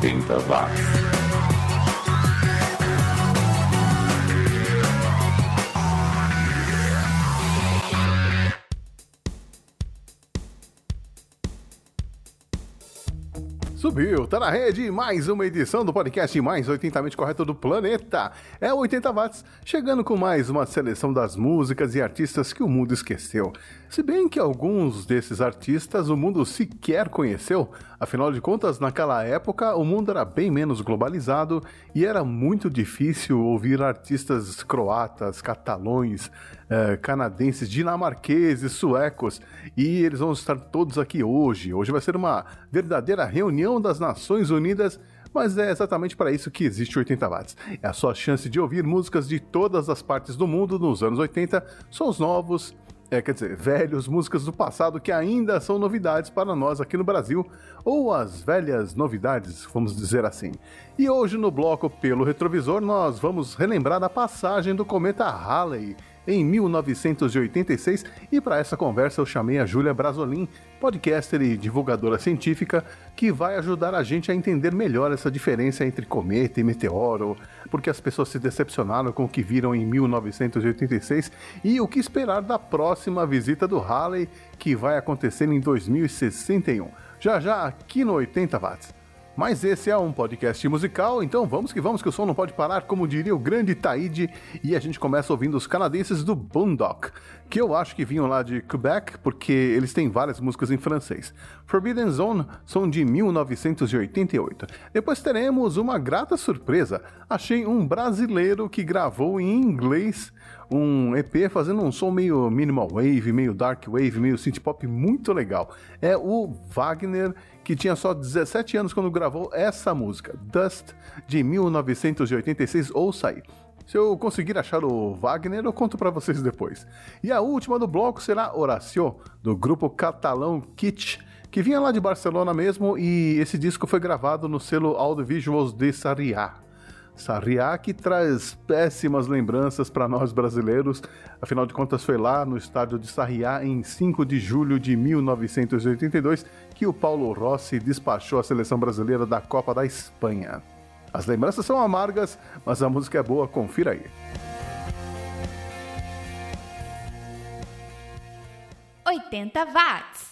[0.00, 1.20] 80 watts.
[13.76, 18.30] Subiu, tá na rede, mais uma edição do podcast mais 80mente correto do planeta.
[18.60, 22.68] É o 80 watts, chegando com mais uma seleção das músicas e artistas que o
[22.68, 23.52] mundo esqueceu.
[23.88, 27.70] Se bem que alguns desses artistas o mundo sequer conheceu,
[28.00, 31.62] afinal de contas, naquela época o mundo era bem menos globalizado
[31.94, 36.30] e era muito difícil ouvir artistas croatas, catalões,
[36.70, 39.40] eh, canadenses, dinamarqueses, suecos,
[39.76, 41.74] e eles vão estar todos aqui hoje.
[41.74, 44.98] Hoje vai ser uma verdadeira reunião das Nações Unidas
[45.32, 47.56] mas é exatamente para isso que existe 80 watts.
[47.80, 51.20] É a sua chance de ouvir músicas de todas as partes do mundo nos anos
[51.20, 52.74] 80, sons novos,
[53.10, 57.02] é, quer dizer, velhos, músicas do passado que ainda são novidades para nós aqui no
[57.02, 57.44] Brasil,
[57.84, 60.52] ou as velhas novidades, vamos dizer assim.
[60.96, 65.96] E hoje no bloco Pelo Retrovisor nós vamos relembrar a passagem do cometa Halley
[66.30, 70.48] em 1986 e para essa conversa eu chamei a Júlia Brasolin,
[70.80, 72.84] podcaster e divulgadora científica,
[73.16, 77.36] que vai ajudar a gente a entender melhor essa diferença entre cometa e meteoro,
[77.70, 81.32] porque as pessoas se decepcionaram com o que viram em 1986
[81.64, 86.88] e o que esperar da próxima visita do Halley que vai acontecer em 2061.
[87.18, 88.99] Já já aqui no 80 watts.
[89.40, 92.52] Mas esse é um podcast musical, então vamos que vamos, que o som não pode
[92.52, 94.28] parar, como diria o grande Taide.
[94.62, 97.10] E a gente começa ouvindo os canadenses do Boondock,
[97.48, 101.32] que eu acho que vinham lá de Quebec, porque eles têm várias músicas em francês.
[101.64, 104.66] Forbidden Zone são de 1988.
[104.92, 107.00] Depois teremos uma grata surpresa.
[107.26, 110.30] Achei um brasileiro que gravou em inglês
[110.70, 115.32] um EP fazendo um som meio minimal wave, meio dark wave, meio synth pop muito
[115.32, 115.74] legal.
[116.00, 120.92] É o Wagner que tinha só 17 anos quando gravou essa música, Dust,
[121.26, 123.42] de 1986, ouça aí.
[123.86, 126.86] Se eu conseguir achar o Wagner, eu conto para vocês depois.
[127.24, 131.18] E a última do bloco será Horacio, do grupo catalão Kitsch,
[131.50, 135.92] que vinha lá de Barcelona mesmo e esse disco foi gravado no selo Audiovisuals de
[135.92, 136.54] Sarriá.
[137.20, 141.02] Sarriá que traz péssimas lembranças para nós brasileiros,
[141.40, 146.46] afinal de contas foi lá no estádio de Sarriá em 5 de julho de 1982
[146.74, 150.62] que o Paulo Rossi despachou a seleção brasileira da Copa da Espanha.
[151.12, 154.06] As lembranças são amargas, mas a música é boa, confira aí.
[159.06, 160.29] 80 watts.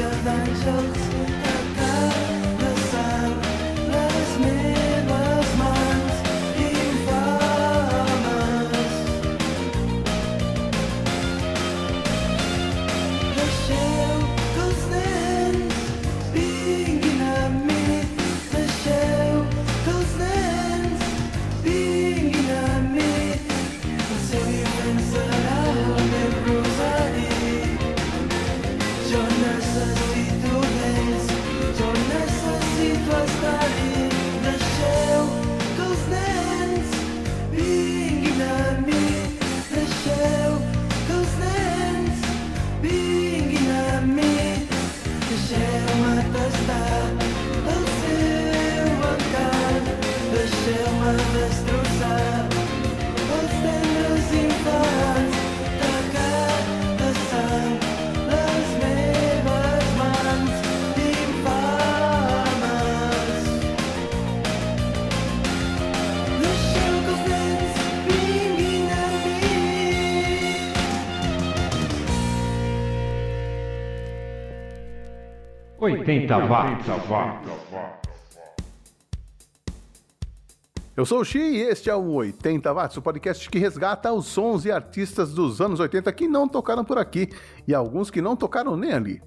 [0.00, 0.99] your bunch of
[76.00, 76.86] 80 watts.
[80.96, 84.26] Eu sou o Xi e este é o 80 Watts, o podcast que resgata os
[84.26, 87.28] sons e artistas dos anos 80 que não tocaram por aqui
[87.68, 89.22] e alguns que não tocaram nem ali.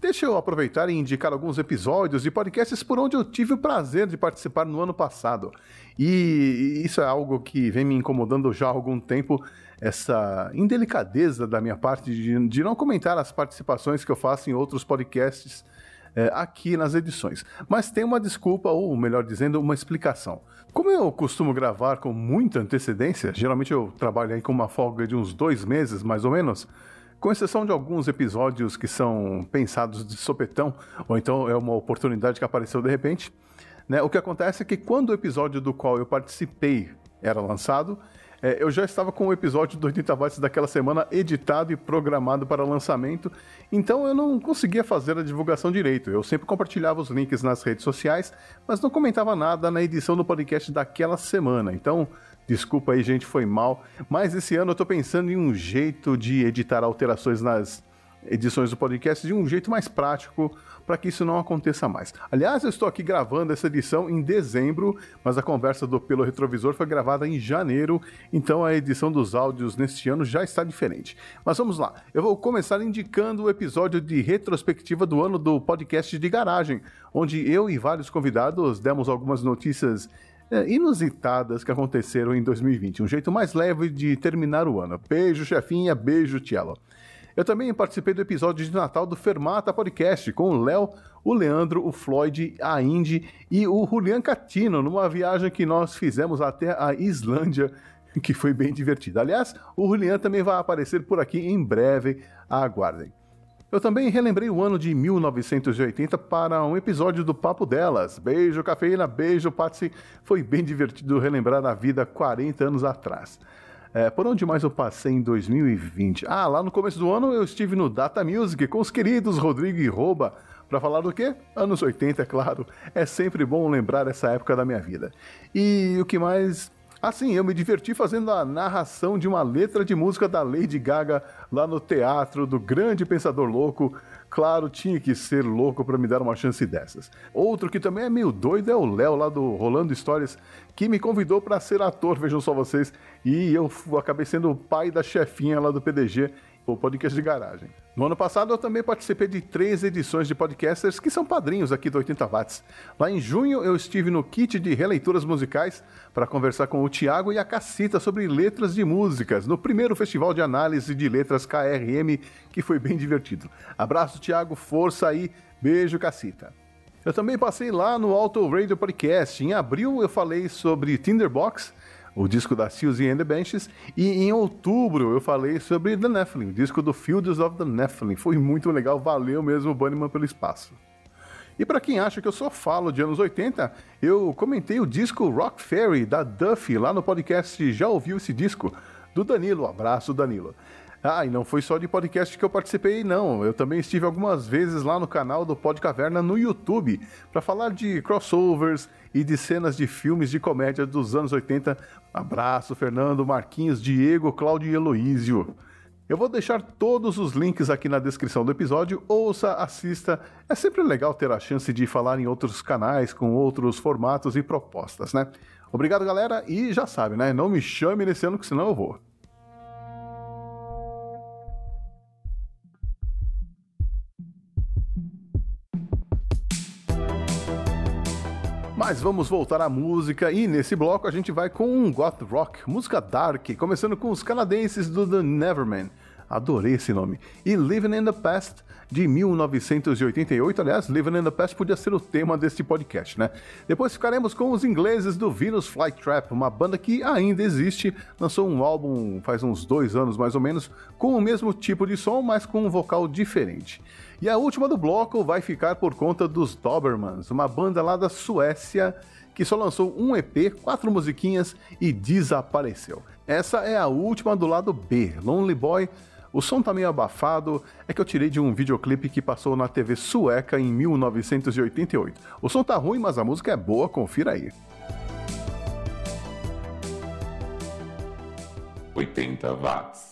[0.00, 4.06] Deixa eu aproveitar e indicar alguns episódios de podcasts por onde eu tive o prazer
[4.06, 5.52] de participar no ano passado.
[5.98, 9.44] E isso é algo que vem me incomodando já há algum tempo,
[9.80, 14.52] essa indelicadeza da minha parte de, de não comentar as participações que eu faço em
[14.52, 15.64] outros podcasts
[16.14, 17.44] é, aqui nas edições.
[17.68, 20.42] Mas tem uma desculpa, ou melhor dizendo, uma explicação.
[20.72, 25.16] Como eu costumo gravar com muita antecedência, geralmente eu trabalho aí com uma folga de
[25.16, 26.68] uns dois meses, mais ou menos,
[27.18, 30.74] com exceção de alguns episódios que são pensados de sopetão,
[31.08, 33.32] ou então é uma oportunidade que apareceu de repente.
[33.88, 34.00] Né?
[34.00, 37.98] O que acontece é que quando o episódio do qual eu participei era lançado,
[38.42, 42.46] é, eu já estava com o episódio do 80 watts daquela semana editado e programado
[42.46, 43.30] para lançamento,
[43.70, 46.10] então eu não conseguia fazer a divulgação direito.
[46.10, 48.32] Eu sempre compartilhava os links nas redes sociais,
[48.66, 51.72] mas não comentava nada na edição do podcast daquela semana.
[51.72, 52.08] Então,
[52.46, 53.84] desculpa aí, gente, foi mal.
[54.08, 57.82] Mas esse ano eu estou pensando em um jeito de editar alterações nas
[58.26, 60.54] edições do podcast de um jeito mais prático
[60.86, 62.12] para que isso não aconteça mais.
[62.30, 66.74] Aliás, eu estou aqui gravando essa edição em dezembro, mas a conversa do Pelo Retrovisor
[66.74, 68.00] foi gravada em janeiro,
[68.32, 71.16] então a edição dos áudios neste ano já está diferente.
[71.44, 76.18] Mas vamos lá, eu vou começar indicando o episódio de retrospectiva do ano do podcast
[76.18, 76.80] de garagem,
[77.12, 80.08] onde eu e vários convidados demos algumas notícias
[80.50, 83.04] é, inusitadas que aconteceram em 2020.
[83.04, 85.00] Um jeito mais leve de terminar o ano.
[85.08, 86.76] Beijo, chefinha, beijo, Tielo.
[87.36, 90.90] Eu também participei do episódio de Natal do Fermata Podcast com o Léo,
[91.22, 96.40] o Leandro, o Floyd, a Indy e o Julian Catino, numa viagem que nós fizemos
[96.40, 97.70] até a Islândia,
[98.22, 99.20] que foi bem divertida.
[99.20, 103.12] Aliás, o Julian também vai aparecer por aqui em breve, aguardem.
[103.70, 108.18] Eu também relembrei o ano de 1980 para um episódio do Papo Delas.
[108.18, 109.92] Beijo, cafeína, beijo, Patsy.
[110.24, 113.38] Foi bem divertido relembrar a vida 40 anos atrás.
[113.92, 116.24] É, por onde mais eu passei em 2020?
[116.28, 119.78] Ah, lá no começo do ano eu estive no Data Music com os queridos Rodrigo
[119.78, 120.34] e Roba.
[120.68, 121.34] Para falar do quê?
[121.56, 122.64] Anos 80, é claro.
[122.94, 125.10] É sempre bom lembrar essa época da minha vida.
[125.52, 126.70] E o que mais
[127.02, 131.22] Assim, eu me diverti fazendo a narração de uma letra de música da Lady Gaga
[131.50, 133.94] lá no teatro do grande pensador louco.
[134.30, 137.10] Claro, tinha que ser louco para me dar uma chance dessas.
[137.34, 140.38] Outro que também é meio doido é o Léo lá do Rolando Histórias,
[140.76, 142.92] que me convidou para ser ator, vejam só vocês,
[143.24, 143.68] e eu
[143.98, 146.32] acabei sendo o pai da chefinha lá do PDG
[146.66, 147.70] o podcast de garagem.
[147.96, 151.90] No ano passado eu também participei de três edições de podcasters que são padrinhos aqui
[151.90, 152.64] do 80 Watts.
[152.98, 155.82] Lá em junho eu estive no kit de releituras musicais
[156.14, 160.32] para conversar com o Tiago e a Cacita sobre letras de músicas, no primeiro festival
[160.32, 162.18] de análise de letras KRM,
[162.52, 163.50] que foi bem divertido.
[163.76, 166.54] Abraço, Tiago, força aí, beijo, Cacita.
[167.02, 169.42] Eu também passei lá no Auto Radio Podcast.
[169.42, 171.72] Em abril eu falei sobre Tinderbox,
[172.14, 176.50] o disco da Suzy and the Benches, e em outubro eu falei sobre The Nephilim,
[176.50, 178.16] o disco do Fields of the Nephilim.
[178.16, 180.72] Foi muito legal, valeu mesmo o Bunnyman pelo espaço.
[181.58, 185.28] E para quem acha que eu só falo de anos 80, eu comentei o disco
[185.28, 188.72] Rock Fairy da Duffy lá no podcast Já Ouviu esse disco?
[189.14, 189.66] Do Danilo.
[189.66, 190.54] Abraço, Danilo.
[191.02, 193.42] Ah, e não foi só de podcast que eu participei, não.
[193.42, 197.00] Eu também estive algumas vezes lá no canal do Pod Caverna no YouTube
[197.32, 201.78] para falar de crossovers e de cenas de filmes de comédia dos anos 80.
[202.12, 205.54] Abraço, Fernando, Marquinhos, Diego, Cláudio e Heloísio.
[206.06, 209.02] Eu vou deixar todos os links aqui na descrição do episódio.
[209.08, 210.20] Ouça, assista.
[210.50, 214.42] É sempre legal ter a chance de falar em outros canais com outros formatos e
[214.42, 215.28] propostas, né?
[215.72, 217.32] Obrigado, galera, e já sabe, né?
[217.32, 219.09] Não me chame nesse ano que senão eu vou.
[228.80, 232.60] Mas vamos voltar à música e nesse bloco a gente vai com um goth rock,
[232.66, 235.90] música dark, começando com os canadenses do The Neverman.
[236.30, 237.20] Adorei esse nome.
[237.44, 240.62] E Living in the Past, de 1988.
[240.62, 243.30] Aliás, Living in the Past podia ser o tema deste podcast, né?
[243.68, 247.94] Depois ficaremos com os ingleses do Venus Flytrap, uma banda que ainda existe.
[248.18, 251.98] Lançou um álbum faz uns dois anos mais ou menos, com o mesmo tipo de
[251.98, 253.82] som, mas com um vocal diferente.
[254.22, 258.08] E a última do bloco vai ficar por conta dos Dobermans, uma banda lá da
[258.08, 258.94] Suécia
[259.34, 263.02] que só lançou um EP, quatro musiquinhas e desapareceu.
[263.26, 265.88] Essa é a última do lado B, Lonely Boy.
[266.30, 269.66] O som tá meio abafado, é que eu tirei de um videoclipe que passou na
[269.66, 272.20] TV sueca em 1988.
[272.42, 274.52] O som tá ruim, mas a música é boa, confira aí.
[278.94, 280.09] 80 watts.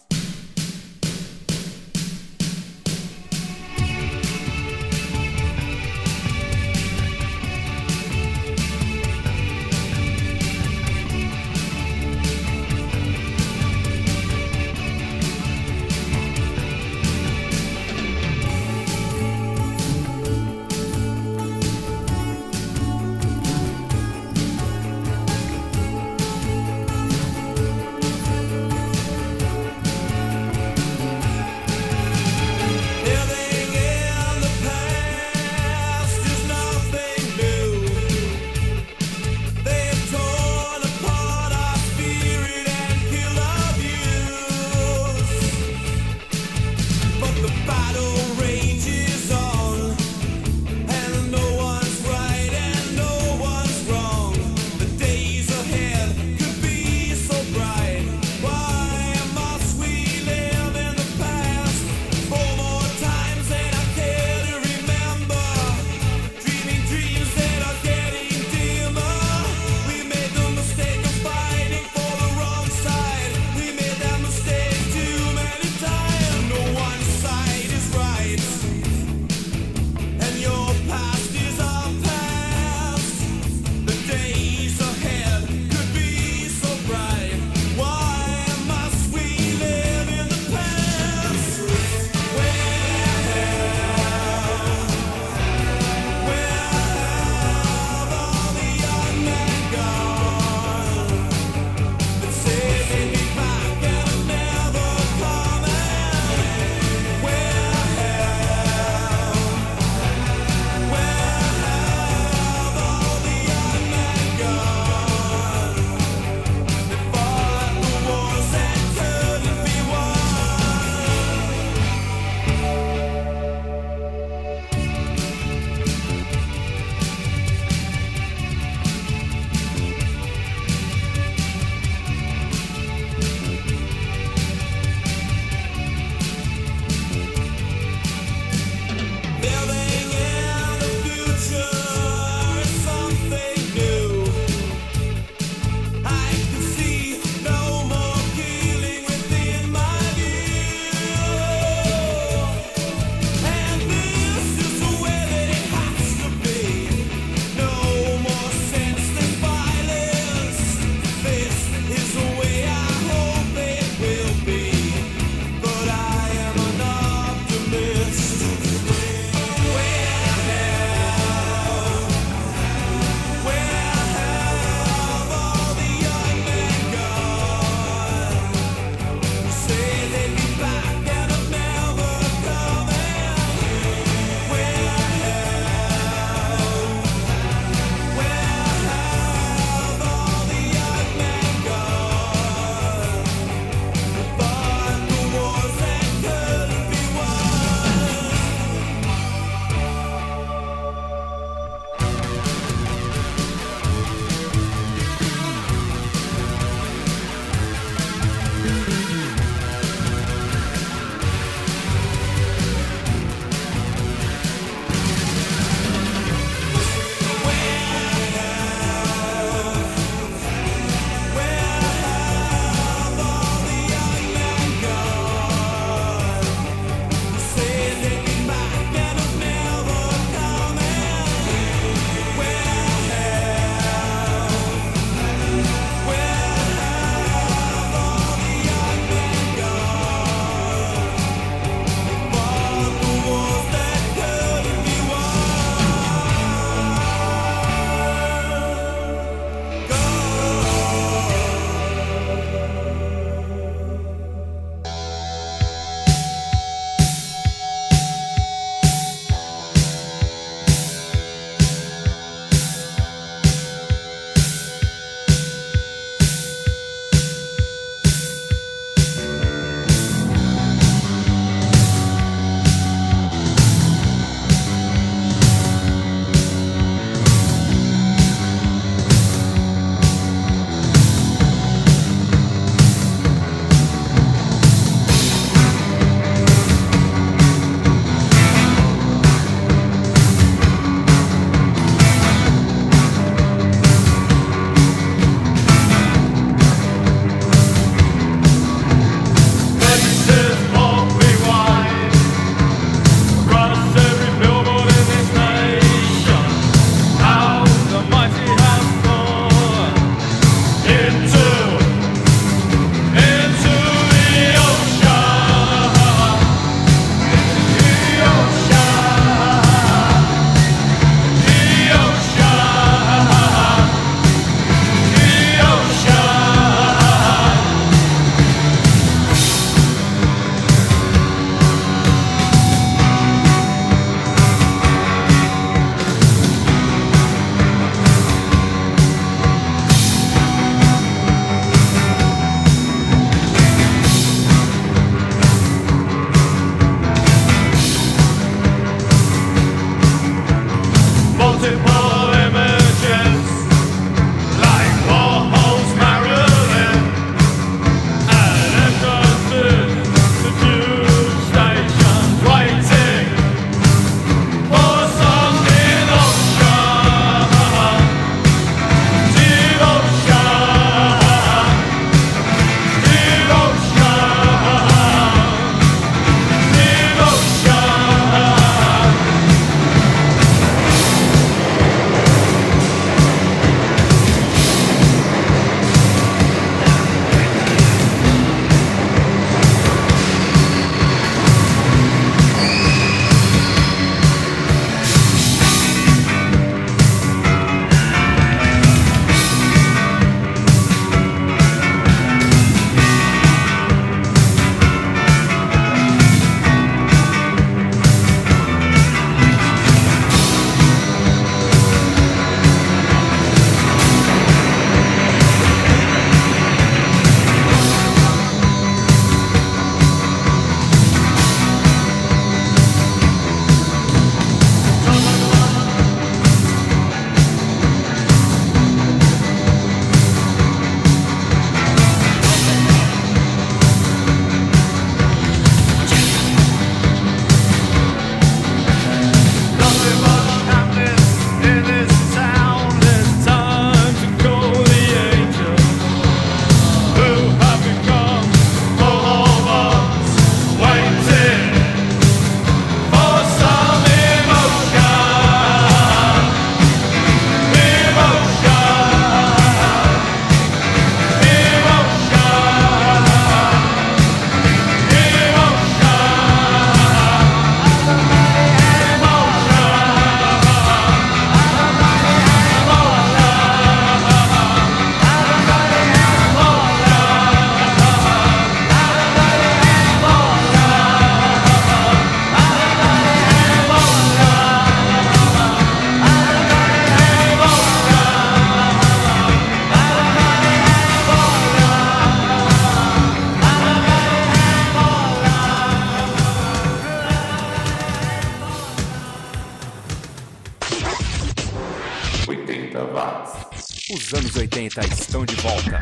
[505.28, 506.00] Estão de volta.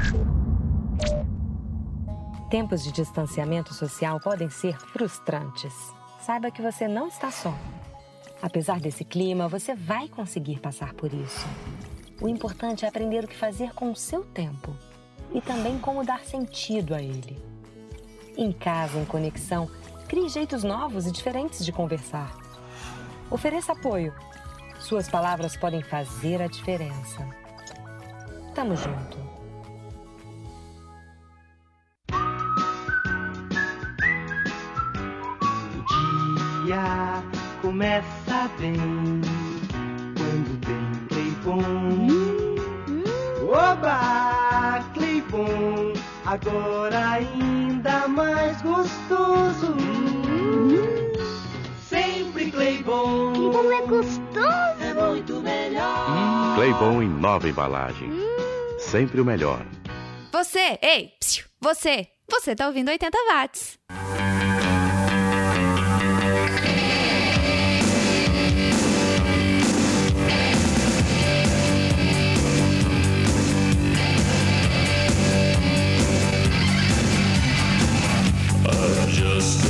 [2.49, 5.75] Tempos de distanciamento social podem ser frustrantes.
[6.21, 7.53] Saiba que você não está só.
[8.41, 11.45] Apesar desse clima, você vai conseguir passar por isso.
[12.21, 14.73] O importante é aprender o que fazer com o seu tempo
[15.35, 17.37] e também como dar sentido a ele.
[18.37, 19.69] Em casa, em conexão,
[20.07, 22.33] crie jeitos novos e diferentes de conversar.
[23.29, 24.15] Ofereça apoio.
[24.79, 27.46] Suas palavras podem fazer a diferença.
[28.57, 29.19] Tamo junto.
[35.75, 37.23] O dia
[37.61, 39.21] começa bem
[40.17, 42.09] quando tem Cleibon.
[43.47, 45.93] Oba, Cleibon,
[46.25, 49.77] agora ainda mais gostoso.
[51.87, 53.35] Sempre Cleibon.
[53.35, 54.57] Como é gostoso!
[54.81, 56.55] É muito melhor.
[56.57, 58.11] Claybon em nova embalagem.
[58.91, 59.67] Sempre o melhor.
[60.33, 63.79] Você, ei, psiu, você, você tá ouvindo 80 watts.
[79.09, 79.67] Just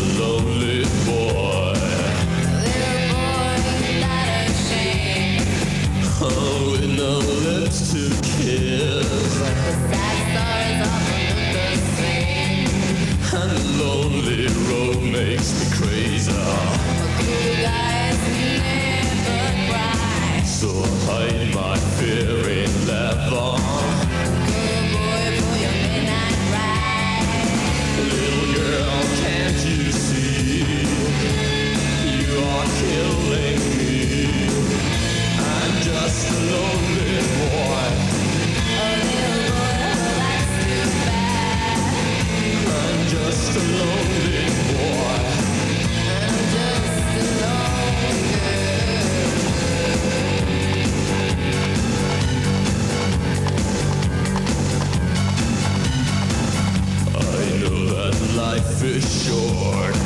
[15.17, 16.33] makes me crazy.
[20.45, 23.86] So I hide my fear in leather.
[58.87, 60.06] fish short.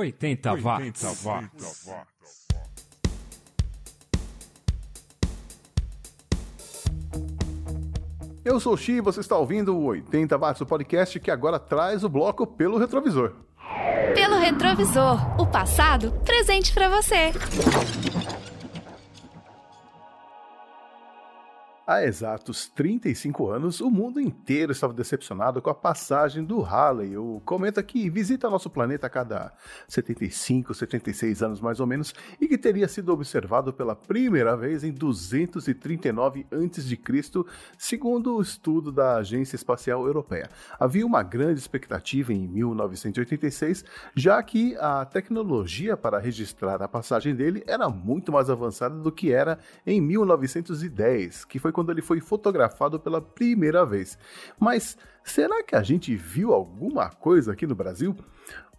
[0.00, 1.04] 80 watts.
[1.04, 1.86] 80 watts.
[1.86, 2.10] 80 watts.
[8.42, 11.58] Eu sou o Xi e você está ouvindo o 80 Watts, o podcast que agora
[11.58, 13.32] traz o bloco pelo retrovisor.
[14.14, 17.32] Pelo retrovisor, o passado presente para você.
[21.90, 27.42] Há exatos 35 anos, o mundo inteiro estava decepcionado com a passagem do Halley, o
[27.44, 29.52] cometa que visita nosso planeta a cada
[29.88, 34.92] 75, 76 anos mais ou menos, e que teria sido observado pela primeira vez em
[34.92, 37.44] 239 a.C.,
[37.76, 40.48] segundo o estudo da Agência Espacial Europeia.
[40.78, 47.64] Havia uma grande expectativa em 1986, já que a tecnologia para registrar a passagem dele
[47.66, 53.00] era muito mais avançada do que era em 1910, que foi quando ele foi fotografado
[53.00, 54.18] pela primeira vez.
[54.58, 58.16] Mas será que a gente viu alguma coisa aqui no Brasil?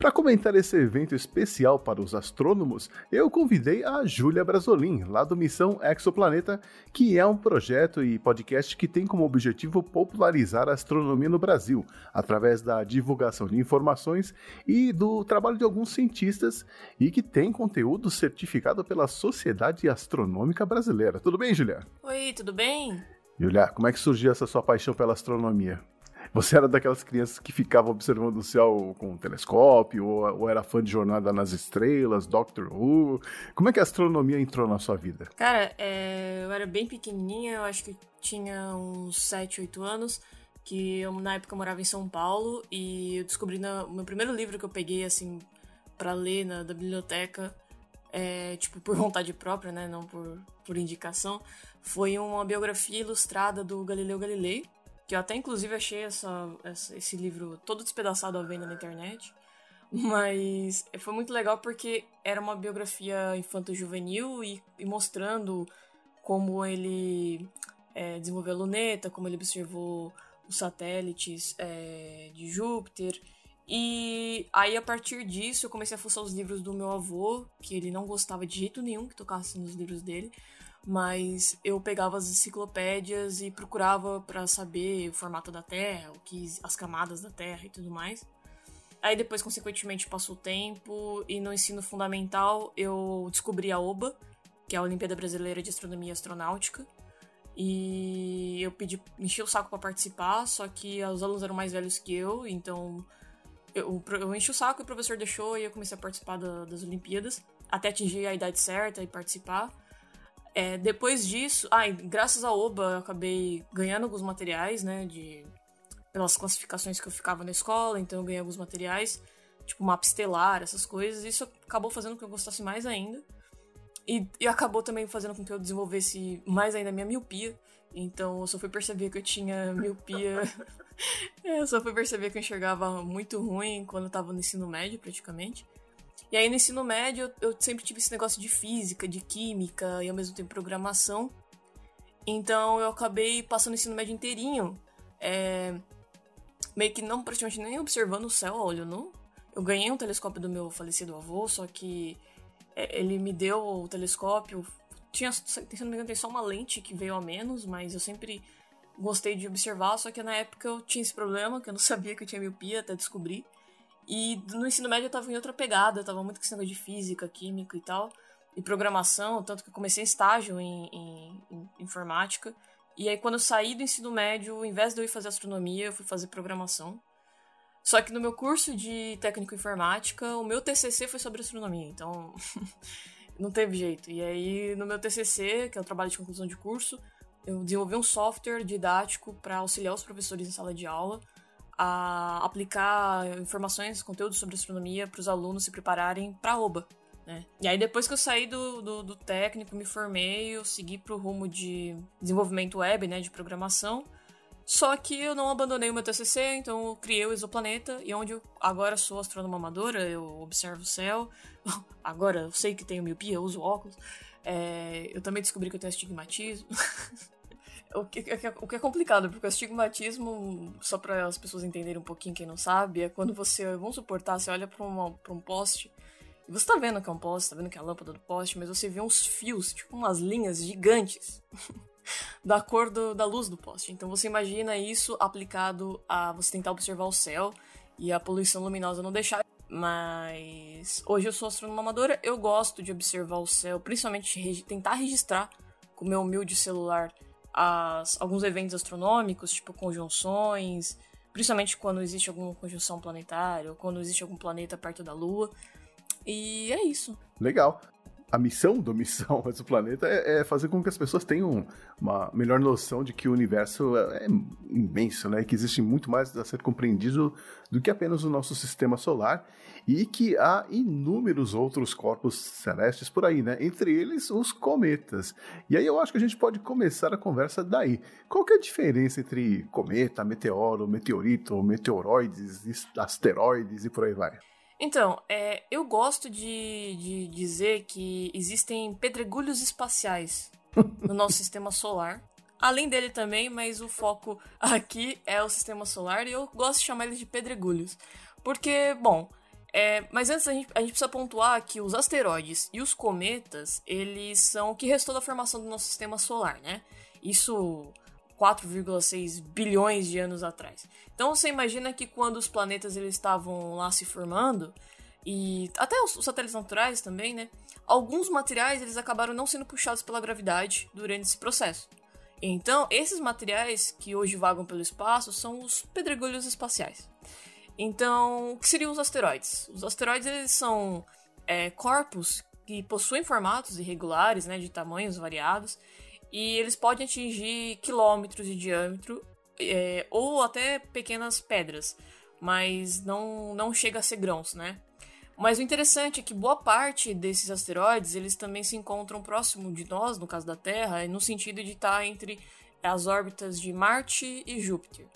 [0.01, 5.37] Para comentar esse evento especial para os astrônomos, eu convidei a Júlia Brasolin, lá do
[5.37, 6.59] Missão Exoplaneta,
[6.91, 11.85] que é um projeto e podcast que tem como objetivo popularizar a astronomia no Brasil,
[12.11, 14.33] através da divulgação de informações
[14.67, 16.65] e do trabalho de alguns cientistas,
[16.99, 21.19] e que tem conteúdo certificado pela Sociedade Astronômica Brasileira.
[21.19, 21.85] Tudo bem, Júlia?
[22.01, 23.03] Oi, tudo bem?
[23.39, 25.79] Júlia, como é que surgiu essa sua paixão pela astronomia?
[26.33, 30.63] Você era daquelas crianças que ficavam observando o céu com um telescópio, ou, ou, era
[30.63, 33.21] fã de Jornada nas Estrelas, Doctor Who?
[33.53, 35.27] Como é que a astronomia entrou na sua vida?
[35.35, 40.21] Cara, é, eu era bem pequenininha, eu acho que tinha uns 7, 8 anos,
[40.63, 44.33] que eu, na época eu morava em São Paulo, e eu descobri no meu primeiro
[44.33, 45.37] livro que eu peguei, assim,
[45.97, 47.53] para ler na, da biblioteca,
[48.13, 51.41] é, tipo, por vontade própria, né, não por, por indicação,
[51.81, 54.63] foi uma biografia ilustrada do Galileu Galilei,
[55.11, 59.33] que eu até inclusive achei essa, essa, esse livro todo despedaçado à venda na internet.
[59.91, 65.67] Mas foi muito legal porque era uma biografia infanto-juvenil e, e, mostrando
[66.23, 67.45] como ele
[67.93, 70.13] é, desenvolveu a luneta, como ele observou
[70.47, 73.21] os satélites é, de Júpiter.
[73.67, 77.75] E aí, a partir disso, eu comecei a fuçar os livros do meu avô, que
[77.75, 80.31] ele não gostava de jeito nenhum que tocasse nos livros dele
[80.85, 86.45] mas eu pegava as enciclopédias e procurava para saber o formato da Terra, o que
[86.63, 88.25] as camadas da Terra e tudo mais.
[89.01, 94.15] Aí depois, consequentemente, passou o tempo e no ensino fundamental eu descobri a OBA,
[94.67, 96.85] que é a Olimpíada Brasileira de Astronomia e Astronáutica.
[97.55, 101.99] E eu pedi, enchi o saco para participar, só que os alunos eram mais velhos
[101.99, 103.05] que eu, então
[103.75, 106.65] eu, eu enchi o saco e o professor deixou e eu comecei a participar da,
[106.65, 109.69] das Olimpíadas, até atingir a idade certa e participar.
[110.53, 115.45] É, depois disso, ah, graças à OBA eu acabei ganhando alguns materiais, né, de
[116.11, 119.23] pelas classificações que eu ficava na escola, então eu ganhei alguns materiais,
[119.65, 121.23] tipo mapa estelar, essas coisas.
[121.23, 123.23] Isso acabou fazendo com que eu gostasse mais ainda.
[124.07, 127.57] E, e acabou também fazendo com que eu desenvolvesse mais ainda a minha miopia.
[127.93, 130.41] Então eu só fui perceber que eu tinha miopia.
[131.43, 134.99] eu só fui perceber que eu enxergava muito ruim quando eu tava no ensino médio,
[134.99, 135.65] praticamente.
[136.31, 140.09] E aí no ensino médio eu sempre tive esse negócio de física, de química e
[140.09, 141.29] ao mesmo tempo programação.
[142.25, 144.79] Então eu acabei passando o ensino médio inteirinho,
[145.19, 145.75] é,
[146.75, 149.11] meio que não praticamente nem observando o céu a olho nu.
[149.53, 152.17] Eu ganhei um telescópio do meu falecido avô, só que
[152.75, 154.65] é, ele me deu o telescópio.
[155.11, 157.99] Tinha, se não me engano, tem só uma lente que veio a menos, mas eu
[157.99, 158.41] sempre
[158.97, 162.15] gostei de observar, só que na época eu tinha esse problema, que eu não sabia
[162.15, 163.45] que eu tinha miopia até descobrir.
[164.13, 166.75] E no ensino médio eu tava em outra pegada, eu tava muito com esse de
[166.75, 168.11] física, química e tal,
[168.57, 172.53] e programação, tanto que eu comecei estágio em, em, em informática.
[172.97, 175.85] E aí quando eu saí do ensino médio, ao invés de eu ir fazer astronomia,
[175.85, 177.01] eu fui fazer programação.
[177.81, 182.35] Só que no meu curso de técnico informática, o meu TCC foi sobre astronomia, então
[183.39, 184.11] não teve jeito.
[184.11, 186.99] E aí no meu TCC, que é o trabalho de conclusão de curso,
[187.47, 191.21] eu desenvolvi um software didático para auxiliar os professores em sala de aula
[191.83, 196.87] a aplicar informações, conteúdo sobre astronomia para os alunos se prepararem para a OBA.
[197.25, 197.43] Né?
[197.59, 201.15] E aí, depois que eu saí do, do, do técnico, me formei, eu segui para
[201.15, 204.05] o rumo de desenvolvimento web, né, de programação.
[204.63, 208.33] Só que eu não abandonei o meu TCC, então eu criei o Exoplaneta, e onde
[208.33, 211.31] eu agora sou astrônoma amadora, eu observo o céu.
[212.03, 213.97] Agora eu sei que tenho miopia, eu uso óculos.
[214.43, 216.67] É, eu também descobri que eu tenho astigmatismo.
[217.93, 218.19] O que,
[218.61, 222.45] o que é complicado, porque o astigmatismo, só para as pessoas entenderem um pouquinho, quem
[222.45, 225.91] não sabe, é quando você, vamos suportar, você olha para um poste
[226.47, 228.19] e você tá vendo que é um poste, tá vendo que é a lâmpada do
[228.19, 231.41] poste, mas você vê uns fios, tipo umas linhas gigantes
[232.43, 233.91] da cor do, da luz do poste.
[233.91, 237.53] Então você imagina isso aplicado a você tentar observar o céu
[237.97, 239.45] e a poluição luminosa não deixar.
[239.69, 245.49] Mas hoje eu sou astrônoma amadora, eu gosto de observar o céu, principalmente tentar registrar
[245.95, 247.13] com o meu humilde celular
[247.53, 250.97] as, alguns eventos astronômicos, tipo conjunções,
[251.33, 255.49] principalmente quando existe alguma conjunção planetária ou quando existe algum planeta perto da Lua.
[256.25, 257.17] E é isso.
[257.39, 257.81] Legal.
[258.31, 261.67] A missão do Missão do Planeta é, é, fazer com que as pessoas tenham
[261.99, 264.27] uma melhor noção de que o universo é, é
[264.69, 265.43] imenso, né?
[265.43, 267.33] Que existe muito mais a ser compreendido
[267.69, 269.45] do que apenas o nosso sistema solar
[269.87, 273.57] e que há inúmeros outros corpos celestes por aí, né?
[273.59, 275.35] Entre eles os cometas.
[275.69, 277.99] E aí eu acho que a gente pode começar a conversa daí.
[278.29, 284.50] Qual que é a diferença entre cometa, meteoro, meteorito, meteoroides, asteroides e por aí vai?
[284.83, 290.51] Então, é, eu gosto de, de dizer que existem pedregulhos espaciais
[290.99, 292.19] no nosso sistema solar.
[292.59, 296.85] Além dele também, mas o foco aqui é o sistema solar e eu gosto de
[296.85, 297.95] chamar eles de pedregulhos.
[298.43, 299.29] Porque, bom,
[299.71, 303.83] é, mas antes a gente, a gente, precisa pontuar que os asteroides e os cometas,
[303.85, 306.81] eles são o que restou da formação do nosso sistema solar, né?
[307.21, 307.93] Isso
[308.41, 310.87] 4,6 bilhões de anos atrás.
[311.13, 314.73] Então você imagina que quando os planetas eles estavam lá se formando
[315.23, 317.49] e até os, os satélites naturais também, né?
[317.85, 321.87] Alguns materiais eles acabaram não sendo puxados pela gravidade durante esse processo.
[322.41, 327.07] Então, esses materiais que hoje vagam pelo espaço são os pedregulhos espaciais.
[327.77, 329.69] Então, o que seriam os asteroides?
[329.71, 331.05] Os asteroides eles são
[331.45, 335.77] é, corpos que possuem formatos irregulares, né, de tamanhos variados,
[336.31, 339.25] e eles podem atingir quilômetros de diâmetro
[339.59, 341.97] é, ou até pequenas pedras,
[342.39, 344.79] mas não, não chega a ser grãos, né?
[345.37, 349.89] Mas o interessante é que boa parte desses asteroides eles também se encontram próximo de
[349.89, 352.39] nós, no caso da Terra, no sentido de estar entre
[352.83, 355.07] as órbitas de Marte e Júpiter.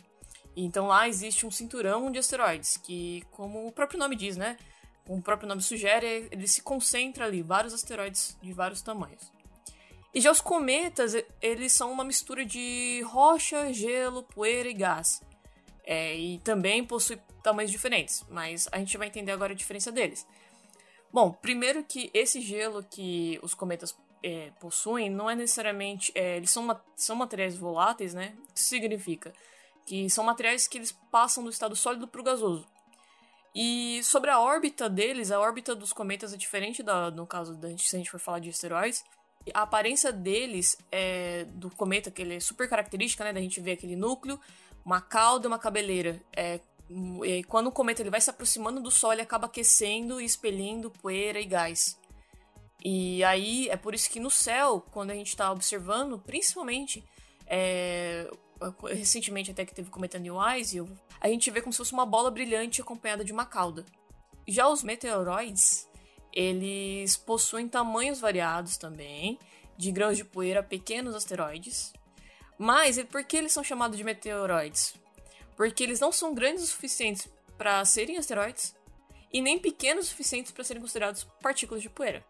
[0.56, 4.58] Então lá existe um cinturão de asteroides que, como o próprio nome diz, né?
[5.06, 9.35] Como o próprio nome sugere, ele se concentra ali, vários asteroides de vários tamanhos.
[10.16, 15.22] E já os cometas, eles são uma mistura de rocha, gelo, poeira e gás.
[15.84, 20.26] É, e também possuem tamanhos diferentes, mas a gente vai entender agora a diferença deles.
[21.12, 23.94] Bom, primeiro que esse gelo que os cometas
[24.24, 26.14] é, possuem não é necessariamente.
[26.16, 28.38] É, eles são, são materiais voláteis, né?
[28.56, 29.34] Isso significa
[29.86, 32.66] que são materiais que eles passam do estado sólido para o gasoso.
[33.54, 37.68] E sobre a órbita deles, a órbita dos cometas é diferente da, no caso da
[37.78, 39.04] se a gente for falar de asteroides
[39.54, 43.34] a aparência deles é, do cometa, que ele é super característica, né?
[43.34, 44.40] Da gente ver aquele núcleo,
[44.84, 46.22] uma cauda e uma cabeleira.
[46.36, 46.60] É,
[47.24, 50.92] e quando o cometa ele vai se aproximando do Sol, ele acaba aquecendo e expelindo
[50.92, 51.98] poeira e gás.
[52.84, 57.04] E aí é por isso que no céu, quando a gente está observando, principalmente
[57.48, 58.30] é,
[58.90, 60.86] recentemente até que teve o cometa Neowise,
[61.20, 63.86] a gente vê como se fosse uma bola brilhante acompanhada de uma cauda.
[64.48, 65.88] Já os meteoroides,
[66.36, 69.40] eles possuem tamanhos variados também,
[69.78, 71.94] de grãos de poeira pequenos asteroides.
[72.58, 74.96] Mas por que eles são chamados de meteoroides?
[75.56, 77.28] Porque eles não são grandes o suficientes
[77.58, 78.76] para serem asteroides
[79.32, 82.26] e nem pequenos o suficientes para serem considerados partículas de poeira.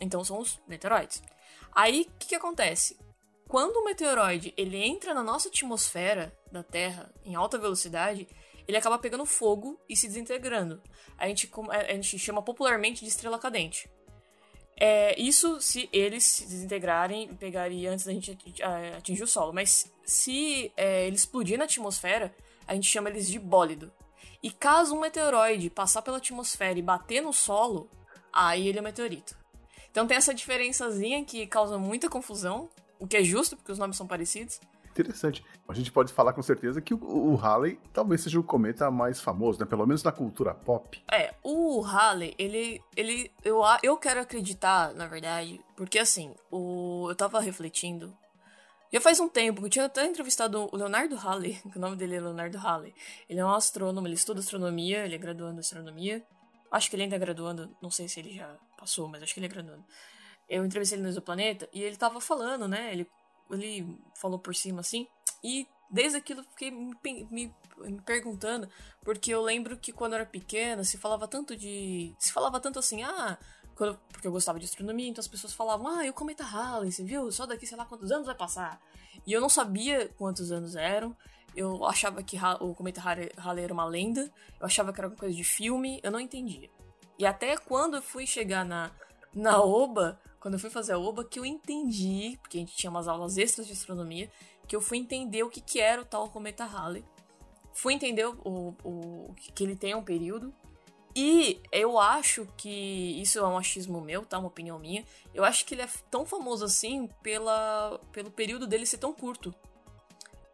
[0.00, 1.22] Então são os meteoroides.
[1.74, 2.98] Aí o que, que acontece?
[3.48, 8.28] Quando o meteoroide ele entra na nossa atmosfera da Terra em alta velocidade,
[8.66, 10.82] ele acaba pegando fogo e se desintegrando.
[11.16, 13.88] A gente, a gente chama popularmente de estrela cadente.
[14.78, 18.36] É, isso se eles se desintegrarem, pegaria antes da gente
[18.96, 19.52] atingir o solo.
[19.52, 22.34] Mas se é, ele explodir na atmosfera,
[22.66, 23.92] a gente chama eles de bólido.
[24.42, 27.90] E caso um meteoroide passar pela atmosfera e bater no solo,
[28.32, 29.36] aí ele é um meteorito.
[29.90, 33.96] Então tem essa diferençazinha que causa muita confusão, o que é justo, porque os nomes
[33.96, 34.60] são parecidos
[35.00, 35.44] interessante.
[35.68, 39.20] A gente pode falar com certeza que o, o Halley talvez seja o cometa mais
[39.20, 39.66] famoso, né?
[39.66, 41.02] Pelo menos na cultura pop.
[41.10, 42.80] É, o Halley, ele.
[42.96, 48.16] ele eu, eu quero acreditar, na verdade, porque assim, o, eu tava refletindo.
[48.92, 51.96] Já faz um tempo que eu tinha até entrevistado o Leonardo Halley, que o nome
[51.96, 52.94] dele é Leonardo Halley.
[53.28, 56.24] Ele é um astrônomo, ele estuda astronomia, ele é graduando em astronomia.
[56.70, 59.40] Acho que ele ainda é graduando, não sei se ele já passou, mas acho que
[59.40, 59.84] ele é graduando.
[60.48, 62.92] Eu entrevistei ele no Exoplaneta e ele tava falando, né?
[62.92, 63.06] Ele
[63.50, 65.06] ele falou por cima assim.
[65.42, 66.94] E desde aquilo fiquei me,
[67.30, 68.68] me, me, perguntando,
[69.02, 72.14] porque eu lembro que quando eu era pequena se falava tanto de.
[72.18, 73.38] Se falava tanto assim, ah.
[73.76, 77.04] Porque eu gostava de astronomia, então as pessoas falavam, ah, e o cometa Halley, você
[77.04, 77.30] viu?
[77.30, 78.80] Só daqui sei lá quantos anos vai passar.
[79.26, 81.14] E eu não sabia quantos anos eram.
[81.54, 84.32] Eu achava que o cometa Halley era uma lenda.
[84.58, 86.00] Eu achava que era alguma coisa de filme.
[86.02, 86.70] Eu não entendia.
[87.18, 88.90] E até quando eu fui chegar na,
[89.36, 92.90] na OBA, quando eu fui fazer a OBA, que eu entendi, porque a gente tinha
[92.90, 94.30] umas aulas extras de astronomia,
[94.66, 97.04] que eu fui entender o que, que era o tal cometa Halley.
[97.74, 100.54] Fui entender o, o, que ele tem um período.
[101.14, 104.38] E eu acho que isso é um achismo meu, tá?
[104.38, 105.04] Uma opinião minha.
[105.34, 109.54] Eu acho que ele é tão famoso assim pela, pelo período dele ser tão curto.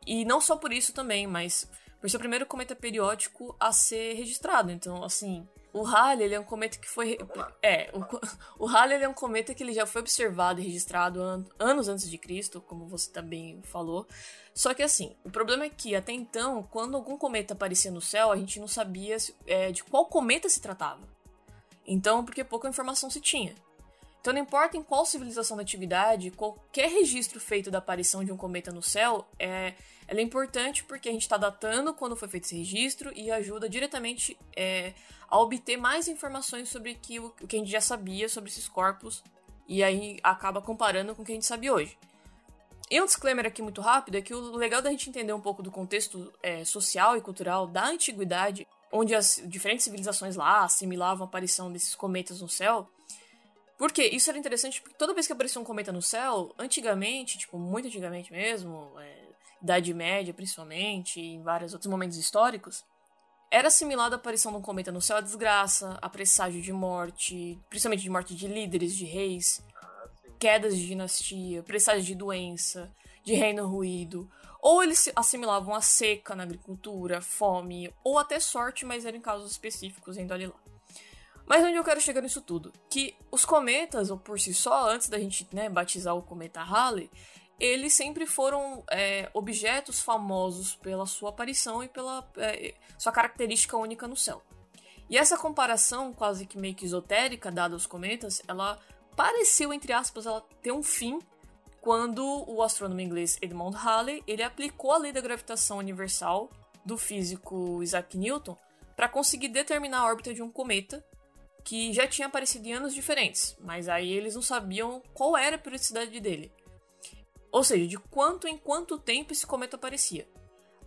[0.05, 1.71] E não só por isso também, mas
[2.01, 4.73] por ser o primeiro cometa periódico a ser registrado.
[4.73, 7.19] Então, assim, o Halley ele é um cometa que foi.
[7.63, 11.45] É, o, o Halley é um cometa que ele já foi observado e registrado an
[11.59, 14.07] anos antes de Cristo, como você também falou.
[14.55, 18.31] Só que assim, o problema é que até então, quando algum cometa aparecia no céu,
[18.31, 19.17] a gente não sabia
[19.47, 21.09] é, de qual cometa se tratava.
[21.87, 23.55] Então, porque pouca informação se tinha.
[24.21, 28.37] Então, não importa em qual civilização da antiguidade, qualquer registro feito da aparição de um
[28.37, 29.75] cometa no céu é,
[30.13, 33.67] ela é importante porque a gente está datando quando foi feito esse registro e ajuda
[33.67, 34.93] diretamente é,
[35.27, 39.25] a obter mais informações sobre o que a gente já sabia sobre esses corpos
[39.67, 41.97] e aí acaba comparando com o que a gente sabe hoje.
[42.91, 45.63] E um disclaimer aqui muito rápido é que o legal da gente entender um pouco
[45.63, 51.27] do contexto é, social e cultural da antiguidade, onde as diferentes civilizações lá assimilavam a
[51.27, 52.87] aparição desses cometas no céu,
[53.79, 57.59] porque isso era interessante porque toda vez que aparecia um cometa no céu, antigamente, tipo,
[57.59, 59.22] muito antigamente mesmo, é,
[59.63, 62.85] Idade Média principalmente, e em vários outros momentos históricos,
[63.51, 67.61] era assimilada a aparição de um cometa no céu a desgraça, a presságio de morte,
[67.69, 69.63] principalmente de morte de líderes, de reis,
[70.39, 72.91] quedas de dinastia, presságio de doença,
[73.23, 74.29] de reino ruído.
[74.61, 80.17] Ou eles assimilavam a seca na agricultura, fome, ou até sorte, mas eram casos específicos,
[80.17, 80.55] indo ali lá.
[81.47, 82.73] Mas onde eu quero chegar nisso tudo?
[82.89, 87.11] Que os cometas, ou por si só, antes da gente né, batizar o cometa Halley,
[87.63, 94.09] eles sempre foram é, objetos famosos pela sua aparição e pela é, sua característica única
[94.09, 94.43] no céu.
[95.09, 98.81] E essa comparação, quase que meio que esotérica, dada aos cometas, ela
[99.15, 101.21] pareceu, entre aspas, ela ter um fim
[101.81, 106.51] quando o astrônomo inglês Edmund Halley ele aplicou a lei da gravitação universal
[106.85, 108.57] do físico Isaac Newton
[108.97, 111.05] para conseguir determinar a órbita de um cometa
[111.65, 115.59] que já tinha aparecido em anos diferentes, mas aí eles não sabiam qual era a
[115.59, 116.53] periodicidade dele.
[117.53, 120.27] Ou seja, de quanto em quanto tempo esse cometa aparecia.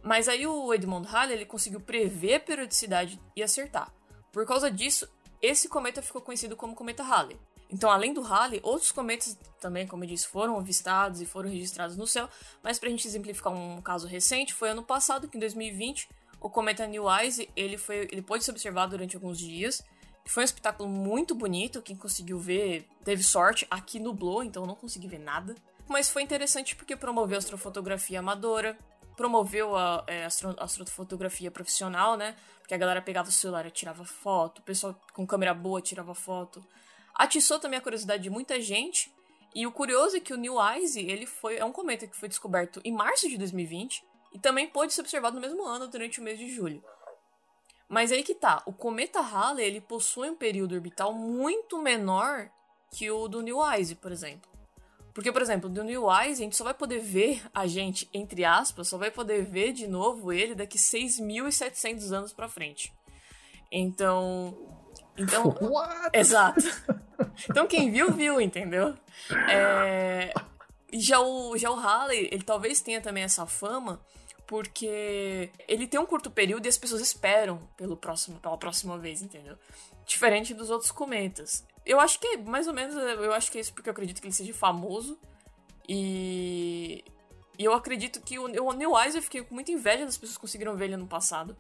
[0.01, 3.93] Mas aí o Edmund Halley ele conseguiu prever a periodicidade e acertar.
[4.31, 5.07] Por causa disso,
[5.41, 7.39] esse cometa ficou conhecido como cometa Halley.
[7.69, 11.95] Então, além do Halley, outros cometas também, como eu disse, foram avistados e foram registrados
[11.95, 12.27] no céu.
[12.61, 16.09] Mas para a gente exemplificar um caso recente, foi ano passado, que em 2020,
[16.41, 19.83] o cometa New Wise ele foi, ele pôde ser observado durante alguns dias
[20.25, 21.81] foi um espetáculo muito bonito.
[21.81, 23.65] Quem conseguiu ver teve sorte.
[23.69, 25.55] Aqui nublou, então eu não consegui ver nada.
[25.87, 28.77] Mas foi interessante porque promoveu a astrofotografia amadora,
[29.15, 32.35] promoveu a é, astro astrofotografia profissional, né?
[32.59, 36.15] Porque a galera pegava o celular e tirava foto, o pessoal com câmera boa tirava
[36.15, 36.65] foto.
[37.13, 39.13] Atiçou também a curiosidade de muita gente.
[39.53, 42.27] E o curioso é que o New Eyes, ele foi, é um cometa que foi
[42.27, 46.23] descoberto em março de 2020 e também pôde ser observado no mesmo ano, durante o
[46.23, 46.83] mês de julho.
[47.87, 52.49] Mas aí que tá, o cometa Halley ele possui um período orbital muito menor
[52.91, 54.54] que o do New Wise, por exemplo.
[55.15, 58.43] Porque, por exemplo, do New Wise, a gente só vai poder ver a gente, entre
[58.43, 62.93] aspas, só vai poder ver de novo ele daqui 6.700 anos pra frente.
[63.71, 64.53] Então.
[65.17, 65.55] Então.
[65.63, 66.09] What?
[66.11, 66.59] Exato.
[67.49, 68.93] Então quem viu, viu, entendeu?
[69.49, 70.33] É,
[70.91, 74.01] já, o, já o Halley, ele talvez tenha também essa fama
[74.45, 79.21] porque ele tem um curto período e as pessoas esperam pelo próximo, pela próxima vez,
[79.21, 79.57] entendeu?
[80.05, 81.65] Diferente dos outros cometas.
[81.85, 84.27] Eu acho que, mais ou menos, eu acho que é isso porque eu acredito que
[84.27, 85.19] ele seja famoso.
[85.87, 87.03] E,
[87.59, 90.37] e eu acredito que o, o Neil Wise eu fiquei com muita inveja das pessoas
[90.37, 91.55] que conseguiram ver ele ano passado.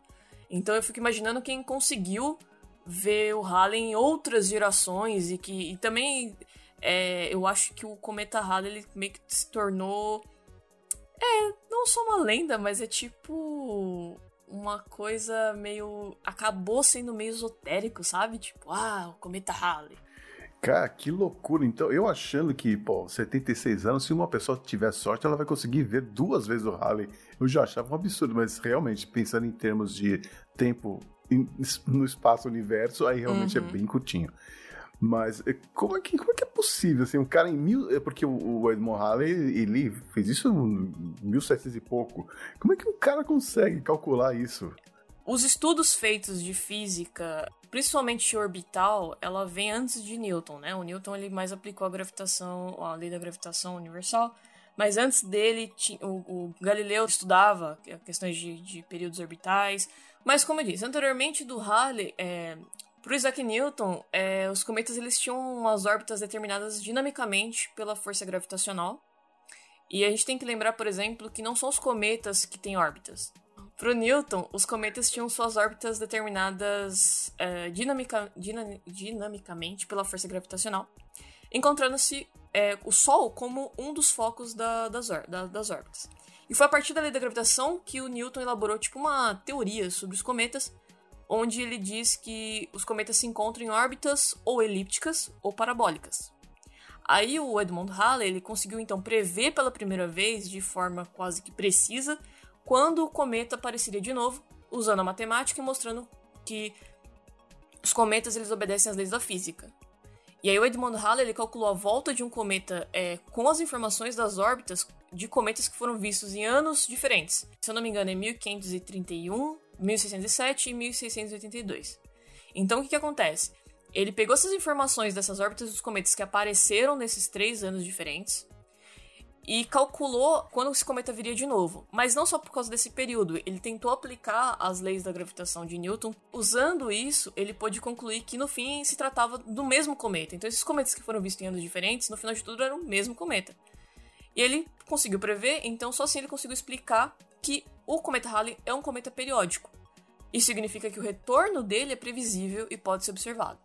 [0.49, 2.39] Então eu fico imaginando quem conseguiu
[2.85, 6.37] ver o Halley em outras gerações e que e também
[6.81, 10.23] é, eu acho que o cometa Halley ele meio que se tornou
[11.19, 16.15] é, não só uma lenda, mas é tipo uma coisa meio.
[16.23, 18.37] acabou sendo meio esotérico, sabe?
[18.37, 19.97] Tipo, ah, o cometa Halley.
[20.65, 21.63] Cara, que loucura.
[21.63, 25.83] Então, eu achando que, pô, 76 anos, se uma pessoa tiver sorte, ela vai conseguir
[25.83, 27.07] ver duas vezes o Halley.
[27.39, 30.23] Eu já achava um absurdo, mas realmente, pensando em termos de
[30.57, 30.99] tempo
[31.85, 33.67] no espaço-universo, aí realmente é uhum.
[33.67, 34.33] é bem curtinho.
[34.99, 37.91] Mas eh, como é que, como é, que é possível, assim, um cara em mil...
[37.95, 40.91] É porque o Edmond Halley, ele fez isso em
[41.21, 42.27] 1700 e pouco.
[42.59, 44.73] Como é que um cara consegue calcular isso?
[45.27, 50.73] Os estudos feitos de física, principalmente orbital, ela vem antes de Newton, né?
[50.73, 54.33] O Newton, ele mais aplicou a gravitação, a lei da gravitação universal,
[54.77, 59.89] mas antes dele, o, o Galileu estudava questões de, de, períodos orbitais.
[60.23, 62.57] Mas, como eu disse, anteriormente do Halley, é,
[63.03, 68.23] para o Isaac Newton, é, os cometas eles tinham umas órbitas determinadas dinamicamente pela força
[68.23, 69.03] gravitacional.
[69.91, 72.77] E a gente tem que lembrar, por exemplo, que não são os cometas que têm
[72.77, 73.33] órbitas.
[73.77, 78.31] Para o Newton, os cometas tinham suas órbitas determinadas é, dinamica,
[78.87, 80.87] dinamicamente pela força gravitacional,
[81.51, 86.09] encontrando-se é, o Sol como um dos focos da, das, da, das órbitas.
[86.49, 89.91] E foi a partir da lei da gravitação que o Newton elaborou tipo uma teoria
[89.91, 90.73] sobre os cometas
[91.27, 96.31] onde ele diz que os cometas se encontram em órbitas ou elípticas ou parabólicas.
[97.07, 101.51] Aí o Edmund Halley ele conseguiu então prever pela primeira vez, de forma quase que
[101.51, 102.17] precisa,
[102.65, 106.07] quando o cometa apareceria de novo, usando a matemática e mostrando
[106.43, 106.73] que
[107.83, 109.71] os cometas eles obedecem às leis da física.
[110.43, 113.59] E aí o Edmund Halley ele calculou a volta de um cometa é, com as
[113.59, 117.47] informações das órbitas de cometas que foram vistos em anos diferentes.
[117.61, 121.99] Se eu não me engano, é 1531, 1607 e 1682.
[122.53, 123.51] Então o que, que acontece?
[123.93, 128.45] Ele pegou essas informações dessas órbitas dos cometas que apareceram nesses três anos diferentes
[129.47, 131.87] e calculou quando esse cometa viria de novo.
[131.91, 135.77] Mas não só por causa desse período, ele tentou aplicar as leis da gravitação de
[135.77, 136.13] Newton.
[136.33, 140.35] Usando isso, ele pôde concluir que no fim se tratava do mesmo cometa.
[140.35, 142.85] Então, esses cometas que foram vistos em anos diferentes, no final de tudo eram o
[142.85, 143.55] mesmo cometa.
[144.35, 148.73] E ele conseguiu prever, então só assim ele conseguiu explicar que o cometa Halley é
[148.73, 149.69] um cometa periódico.
[150.33, 153.59] Isso significa que o retorno dele é previsível e pode ser observado.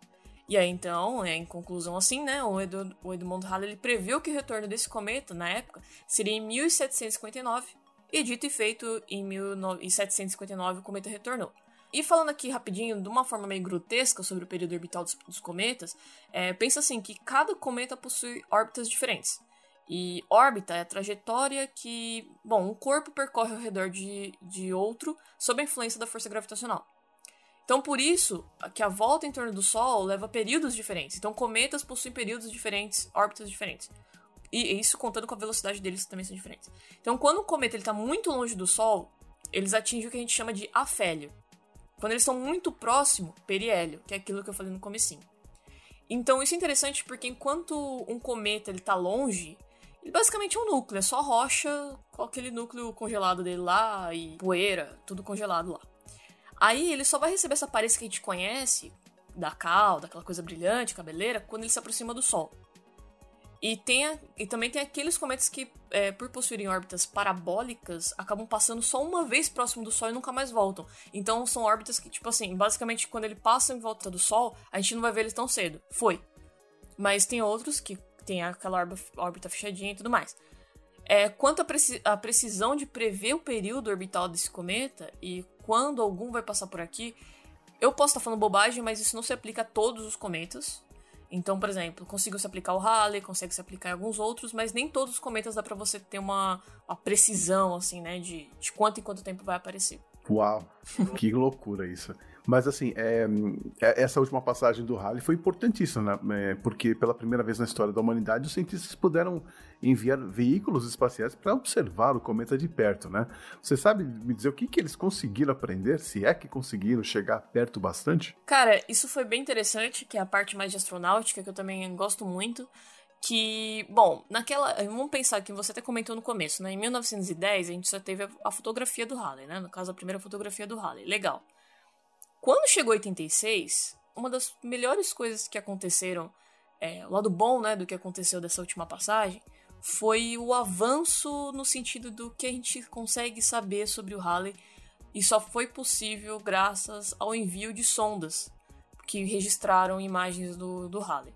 [0.51, 4.29] E aí, então, é, em conclusão assim, né, o, Ed o Halley ele previu que
[4.29, 7.73] o retorno desse cometa, na época, seria em 1759,
[8.11, 11.53] e dito e feito, em 1759 o cometa retornou.
[11.93, 15.39] E falando aqui rapidinho, de uma forma meio grotesca sobre o período orbital dos, dos
[15.39, 15.95] cometas,
[16.33, 19.39] é, pensa assim que cada cometa possui órbitas diferentes.
[19.89, 25.15] E órbita é a trajetória que, bom, um corpo percorre ao redor de, de outro
[25.39, 26.85] sob a influência da força gravitacional.
[27.71, 28.43] Então, por isso
[28.75, 31.15] que a volta em torno do Sol leva períodos diferentes.
[31.15, 33.89] Então, cometas possuem períodos diferentes, órbitas diferentes.
[34.51, 36.69] E isso contando com a velocidade deles também são diferentes.
[36.99, 39.09] Então, quando o cometa está muito longe do Sol,
[39.53, 41.31] eles atingem o que a gente chama de afélio.
[41.97, 45.21] Quando eles estão muito próximo, periélio, que é aquilo que eu falei no comecinho.
[46.09, 49.57] Então, isso é interessante porque enquanto um cometa ele está longe,
[50.03, 54.35] ele basicamente é um núcleo, é só rocha com aquele núcleo congelado dele lá e
[54.35, 55.79] poeira, tudo congelado lá.
[56.61, 58.93] Aí ele só vai receber essa aparência que a gente conhece,
[59.35, 62.51] da cauda, aquela coisa brilhante, cabeleira, quando ele se aproxima do Sol.
[63.59, 68.45] E, tem a, e também tem aqueles cometas que, é, por possuírem órbitas parabólicas, acabam
[68.45, 70.85] passando só uma vez próximo do Sol e nunca mais voltam.
[71.11, 74.79] Então são órbitas que, tipo assim, basicamente quando ele passa em volta do Sol, a
[74.79, 75.81] gente não vai ver eles tão cedo.
[75.91, 76.21] Foi.
[76.95, 78.87] Mas tem outros que tem aquela
[79.17, 80.35] órbita fechadinha e tudo mais.
[81.05, 81.65] É, quanto
[82.05, 86.81] à precisão de prever o período orbital desse cometa e quando algum vai passar por
[86.81, 87.15] aqui.
[87.79, 90.83] Eu posso estar falando bobagem, mas isso não se aplica a todos os cometas.
[91.31, 94.73] Então, por exemplo, consigo se aplicar o Halley, consegue se aplicar em alguns outros, mas
[94.73, 98.71] nem todos os cometas dá para você ter uma, uma, precisão, assim, né, de, de
[98.73, 100.01] quanto em quanto tempo vai aparecer.
[100.29, 100.63] Uau,
[101.15, 102.13] que loucura isso.
[102.51, 103.25] Mas assim, é,
[103.79, 106.51] é, essa última passagem do Halley foi importantíssima, né?
[106.51, 109.41] É, porque pela primeira vez na história da humanidade os cientistas puderam
[109.81, 113.25] enviar veículos espaciais para observar o cometa de perto, né?
[113.61, 115.97] Você sabe me dizer o que, que eles conseguiram aprender?
[116.01, 118.35] Se é que conseguiram chegar perto bastante?
[118.45, 121.95] Cara, isso foi bem interessante, que é a parte mais de astronáutica, que eu também
[121.95, 122.67] gosto muito
[123.21, 124.73] que, bom, naquela.
[124.73, 126.73] Vamos pensar que você até comentou no começo, né?
[126.73, 129.61] Em 1910 a gente só teve a, a, fotografia do Halley, né?
[129.61, 131.05] No caso, a primeira fotografia do Halley.
[131.05, 131.41] Legal.
[132.41, 136.33] Quando chegou 86, uma das melhores coisas que aconteceram,
[136.79, 139.39] é, o lado bom, né, do que aconteceu dessa última passagem,
[139.79, 144.55] foi o avanço no sentido do que a gente consegue saber sobre o Halley
[145.13, 148.51] e só foi possível graças ao envio de sondas
[149.05, 151.33] que registraram imagens do, do Halley.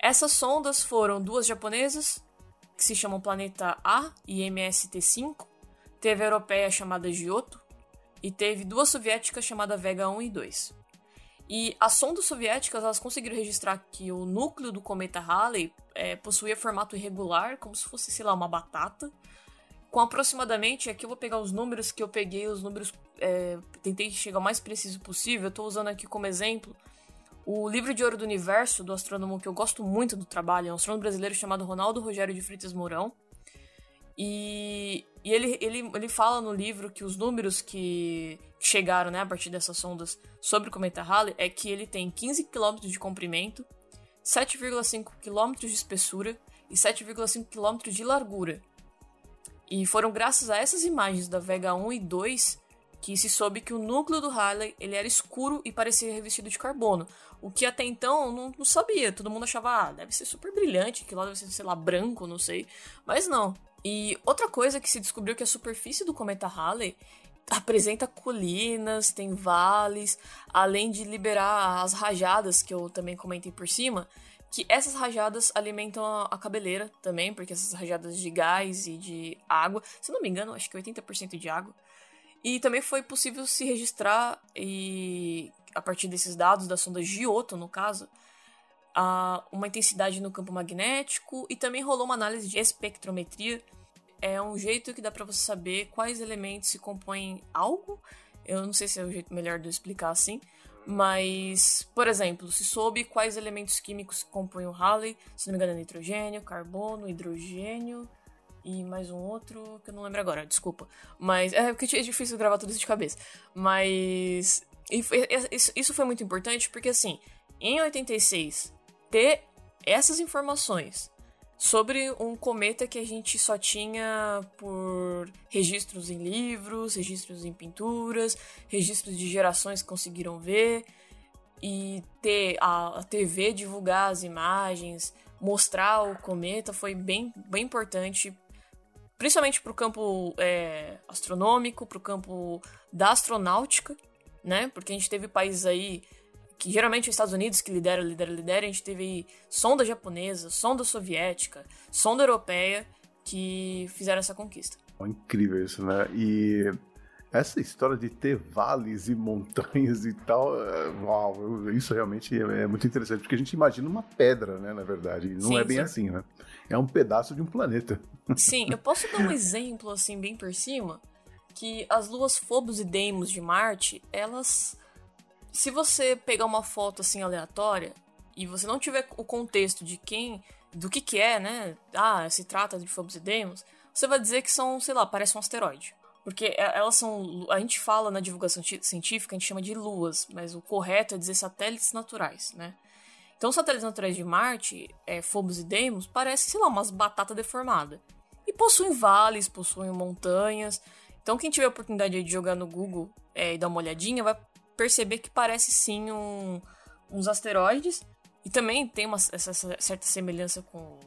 [0.00, 2.20] Essas sondas foram duas japonesas,
[2.76, 5.46] que se chamam Planeta A e MST-5,
[6.00, 7.63] teve a europeia chamada Giotto,
[8.24, 10.74] e teve duas soviéticas chamadas Vega 1 e 2.
[11.46, 16.56] E as sondas soviéticas elas conseguiram registrar que o núcleo do cometa Halley é, possuía
[16.56, 19.12] formato irregular, como se fosse, sei lá, uma batata,
[19.90, 24.10] com aproximadamente, aqui eu vou pegar os números que eu peguei, os números, é, tentei
[24.10, 26.74] chegar o mais preciso possível, eu estou usando aqui como exemplo
[27.46, 30.72] o livro de ouro do universo do astrônomo que eu gosto muito do trabalho, é
[30.72, 33.12] um astrônomo brasileiro chamado Ronaldo Rogério de Freitas Mourão,
[34.16, 39.26] e, e ele, ele, ele fala no livro que os números que chegaram né, a
[39.26, 43.64] partir dessas sondas sobre o cometa Halley é que ele tem 15 km de comprimento,
[44.24, 46.38] 7,5 km de espessura
[46.70, 48.62] e 7,5 km de largura.
[49.70, 52.64] E foram graças a essas imagens da Vega 1 e 2
[53.00, 56.58] que se soube que o núcleo do Halley ele era escuro e parecia revestido de
[56.58, 57.06] carbono,
[57.42, 59.12] o que até então não, não sabia.
[59.12, 62.26] Todo mundo achava, ah, deve ser super brilhante, que lá deve ser, sei lá, branco,
[62.26, 62.66] não sei.
[63.04, 63.52] Mas não.
[63.84, 66.96] E outra coisa que se descobriu que a superfície do cometa Halley
[67.50, 70.18] apresenta colinas, tem vales,
[70.52, 74.08] além de liberar as rajadas que eu também comentei por cima,
[74.50, 79.82] que essas rajadas alimentam a, cabeleira também, porque essas rajadas de gás e de água,
[80.00, 81.74] se não me engano, acho que 80% de água.
[82.42, 87.68] E também foi possível se registrar e a partir desses dados da sonda Giotto, no
[87.68, 88.08] caso,
[88.94, 93.60] a uma intensidade no campo magnético e também rolou uma análise de espectrometria.
[94.20, 98.00] É um jeito que dá para você saber quais elementos se compõem algo.
[98.46, 100.40] Eu não sei se é o jeito melhor de eu explicar assim,
[100.86, 105.72] mas, por exemplo, se soube quais elementos químicos compõem o Halley, se não me engano
[105.72, 108.08] é nitrogênio, carbono, hidrogênio
[108.64, 110.86] e mais um outro que eu não lembro agora, desculpa.
[111.18, 113.18] Mas é porque é difícil gravar tudo isso de cabeça.
[113.54, 114.62] Mas
[115.04, 115.26] foi,
[115.74, 117.18] isso foi muito importante porque assim,
[117.60, 118.72] em 86
[119.14, 119.44] ter
[119.86, 121.08] essas informações
[121.56, 128.36] sobre um cometa que a gente só tinha por registros em livros, registros em pinturas,
[128.66, 130.84] registros de gerações que conseguiram ver
[131.62, 138.36] e ter a, TV divulgar as imagens, mostrar o cometa foi bem, bem importante,
[139.16, 142.60] principalmente para o campo é, astronômico, para o campo
[142.92, 143.96] da astronáutica,
[144.42, 144.72] né?
[144.74, 146.02] Porque a gente teve países aí
[146.58, 150.84] que geralmente os Estados Unidos que lidera, lidera, lidera, a gente teve sonda japonesa, sonda
[150.84, 152.86] soviética, sonda europeia
[153.24, 154.76] que fizeram essa conquista.
[155.00, 156.08] incrível isso, né?
[156.14, 156.72] E
[157.32, 162.66] essa história de ter vales e montanhas e tal, é, uau, isso realmente é, é,
[162.66, 165.64] muito interessante, porque a gente imagina uma pedra, né, na verdade, e não sim, é
[165.64, 165.82] bem sim.
[165.82, 166.22] assim, né?
[166.70, 168.00] É um pedaço de um planeta.
[168.36, 171.00] Sim, eu posso dar um exemplo, assim, bem por cima,
[171.54, 174.78] que as luas Phobos e Deimos de Marte, elas
[175.54, 177.94] se você pegar uma foto assim aleatória
[178.36, 180.42] e você não tiver o contexto de quem,
[180.72, 181.76] do que que é, né?
[181.94, 185.36] Ah, se trata de Phobos e Deimos, você vai dizer que são, sei lá, parece
[185.36, 185.94] um asteroide.
[186.24, 187.46] Porque é, elas são.
[187.50, 191.18] A gente fala na divulgação científica, a gente chama de luas, mas o correto é
[191.18, 192.74] dizer satélites naturais, né?
[193.36, 198.00] Então, satélites naturais de Marte, é, Phobos e Deimos, parecem, sei lá, umas batatas deformadas.
[198.46, 200.80] E possuem vales, possuem montanhas.
[201.22, 204.36] Então, quem tiver a oportunidade de jogar no Google é, e dar uma olhadinha, vai
[204.76, 206.60] perceber que parece sim um,
[207.10, 208.02] uns asteroides.
[208.44, 210.98] E também tem uma essa certa semelhança com,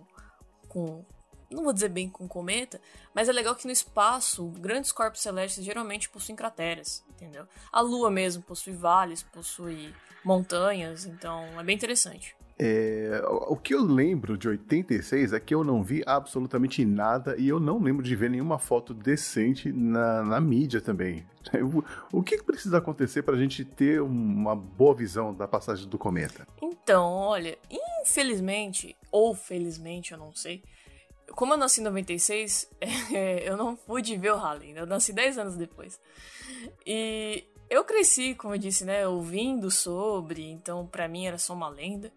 [0.67, 1.05] com.
[1.49, 2.81] Não vou dizer bem com cometa,
[3.13, 7.47] mas é legal que no espaço, grandes corpos celestes geralmente possuem crateras, entendeu?
[7.71, 9.93] A Lua mesmo possui vales, possui
[10.25, 12.36] montanhas, então é bem interessante.
[12.59, 17.47] É, o que eu lembro de 86 é que eu não vi absolutamente nada e
[17.47, 21.25] eu não lembro de ver nenhuma foto decente na, na mídia também.
[22.11, 25.97] O, o que precisa acontecer para a gente ter uma boa visão da passagem do
[25.97, 26.45] cometa?
[26.61, 27.57] Então, olha,
[28.01, 30.61] infelizmente, ou felizmente, eu não sei,
[31.31, 32.69] como eu nasci em 96,
[33.13, 35.99] é, eu não pude ver o Halley, eu nasci 10 anos depois.
[36.85, 41.69] E eu cresci, como eu disse, né, ouvindo sobre, então para mim era só uma
[41.69, 42.11] lenda.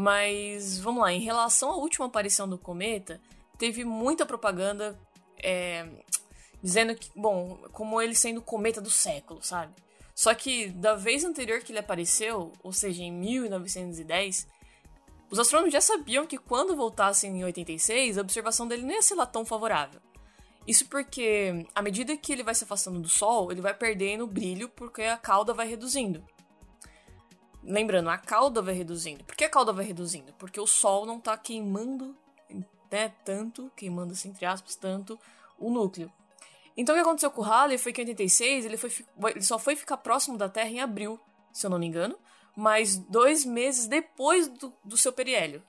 [0.00, 3.20] Mas vamos lá, em relação à última aparição do cometa,
[3.58, 4.96] teve muita propaganda
[5.42, 5.88] é,
[6.62, 9.74] dizendo que, bom, como ele sendo o cometa do século, sabe?
[10.14, 14.46] Só que da vez anterior que ele apareceu, ou seja, em 1910,
[15.32, 19.16] os astrônomos já sabiam que quando voltassem em 86, a observação dele não ia ser
[19.16, 20.00] lá tão favorável.
[20.64, 24.68] Isso porque, à medida que ele vai se afastando do Sol, ele vai perdendo brilho
[24.68, 26.22] porque a cauda vai reduzindo.
[27.68, 29.22] Lembrando, a cauda vai reduzindo.
[29.24, 30.32] Por que a cauda vai reduzindo?
[30.38, 32.16] Porque o Sol não está queimando
[32.90, 35.20] né, tanto, queimando assim, entre aspas, tanto
[35.58, 36.10] o núcleo.
[36.74, 38.90] Então o que aconteceu com o Halley foi que em 86 ele, foi,
[39.30, 41.20] ele só foi ficar próximo da Terra em abril,
[41.52, 42.16] se eu não me engano,
[42.56, 45.62] mas dois meses depois do, do seu periélio.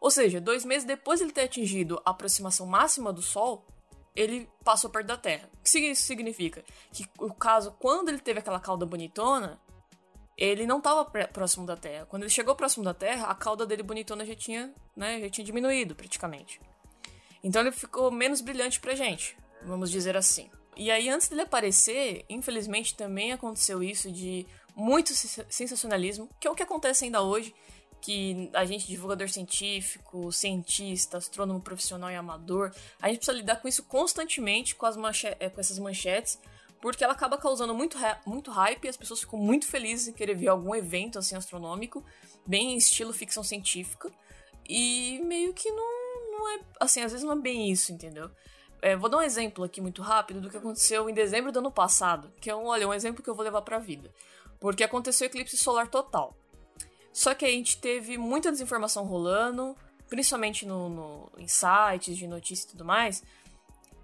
[0.00, 3.66] Ou seja, dois meses depois de ele ter atingido a aproximação máxima do Sol,
[4.14, 5.50] ele passou perto da Terra.
[5.60, 6.64] O que isso significa?
[6.92, 9.60] Que o caso, quando ele teve aquela cauda bonitona,
[10.36, 12.06] ele não estava próximo da Terra.
[12.06, 15.44] Quando ele chegou próximo da Terra, a cauda dele bonitona já tinha, né, já tinha
[15.44, 16.60] diminuído praticamente.
[17.42, 20.50] Então ele ficou menos brilhante pra gente, vamos dizer assim.
[20.76, 26.54] E aí antes dele aparecer, infelizmente também aconteceu isso de muito sensacionalismo, que é o
[26.54, 27.54] que acontece ainda hoje,
[28.00, 32.70] que a gente, divulgador científico, cientista, astrônomo profissional e amador,
[33.00, 36.38] a gente precisa lidar com isso constantemente, com, as com essas manchetes,
[36.84, 40.48] porque ela acaba causando muito, muito hype as pessoas ficam muito felizes em querer ver
[40.48, 42.04] algum evento assim astronômico,
[42.46, 44.12] bem em estilo ficção científica,
[44.68, 48.30] e meio que não, não é, assim, às vezes não é bem isso, entendeu?
[48.82, 51.72] É, vou dar um exemplo aqui muito rápido do que aconteceu em dezembro do ano
[51.72, 54.12] passado, que é um, olha, um exemplo que eu vou levar pra vida.
[54.60, 56.36] Porque aconteceu eclipse solar total.
[57.14, 59.74] Só que a gente teve muita desinformação rolando,
[60.06, 63.22] principalmente no, no, em sites de notícias e tudo mais,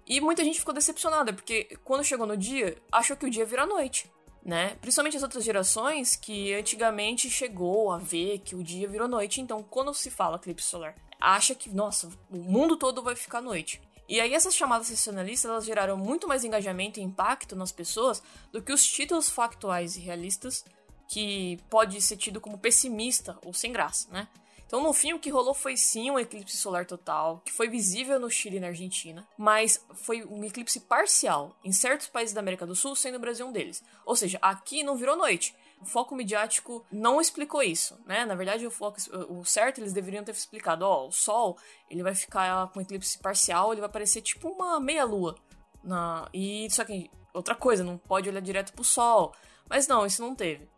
[0.05, 3.65] e muita gente ficou decepcionada, porque quando chegou no dia, achou que o dia vira
[3.65, 4.11] noite,
[4.43, 4.75] né?
[4.81, 9.39] Principalmente as outras gerações que antigamente chegou a ver que o dia virou noite.
[9.39, 13.81] Então, quando se fala eclipse solar, acha que, nossa, o mundo todo vai ficar noite.
[14.09, 18.21] E aí essas chamadas sensacionalistas, elas geraram muito mais engajamento e impacto nas pessoas
[18.51, 20.65] do que os títulos factuais e realistas
[21.07, 24.27] que pode ser tido como pessimista ou sem graça, né?
[24.71, 28.17] Então, no fim, o que rolou foi sim um eclipse solar total, que foi visível
[28.17, 32.65] no Chile e na Argentina, mas foi um eclipse parcial em certos países da América
[32.65, 33.83] do Sul, sendo o Brasil um deles.
[34.05, 35.53] Ou seja, aqui não virou noite.
[35.81, 38.23] O foco midiático não explicou isso, né?
[38.23, 38.97] Na verdade, o foco,
[39.27, 41.57] o certo eles deveriam ter explicado, ó, o Sol,
[41.89, 45.35] ele vai ficar com eclipse parcial, ele vai parecer tipo uma meia lua.
[45.83, 46.29] Na...
[46.33, 49.33] E só que outra coisa, não pode olhar direto pro Sol.
[49.67, 50.69] Mas não, isso não teve.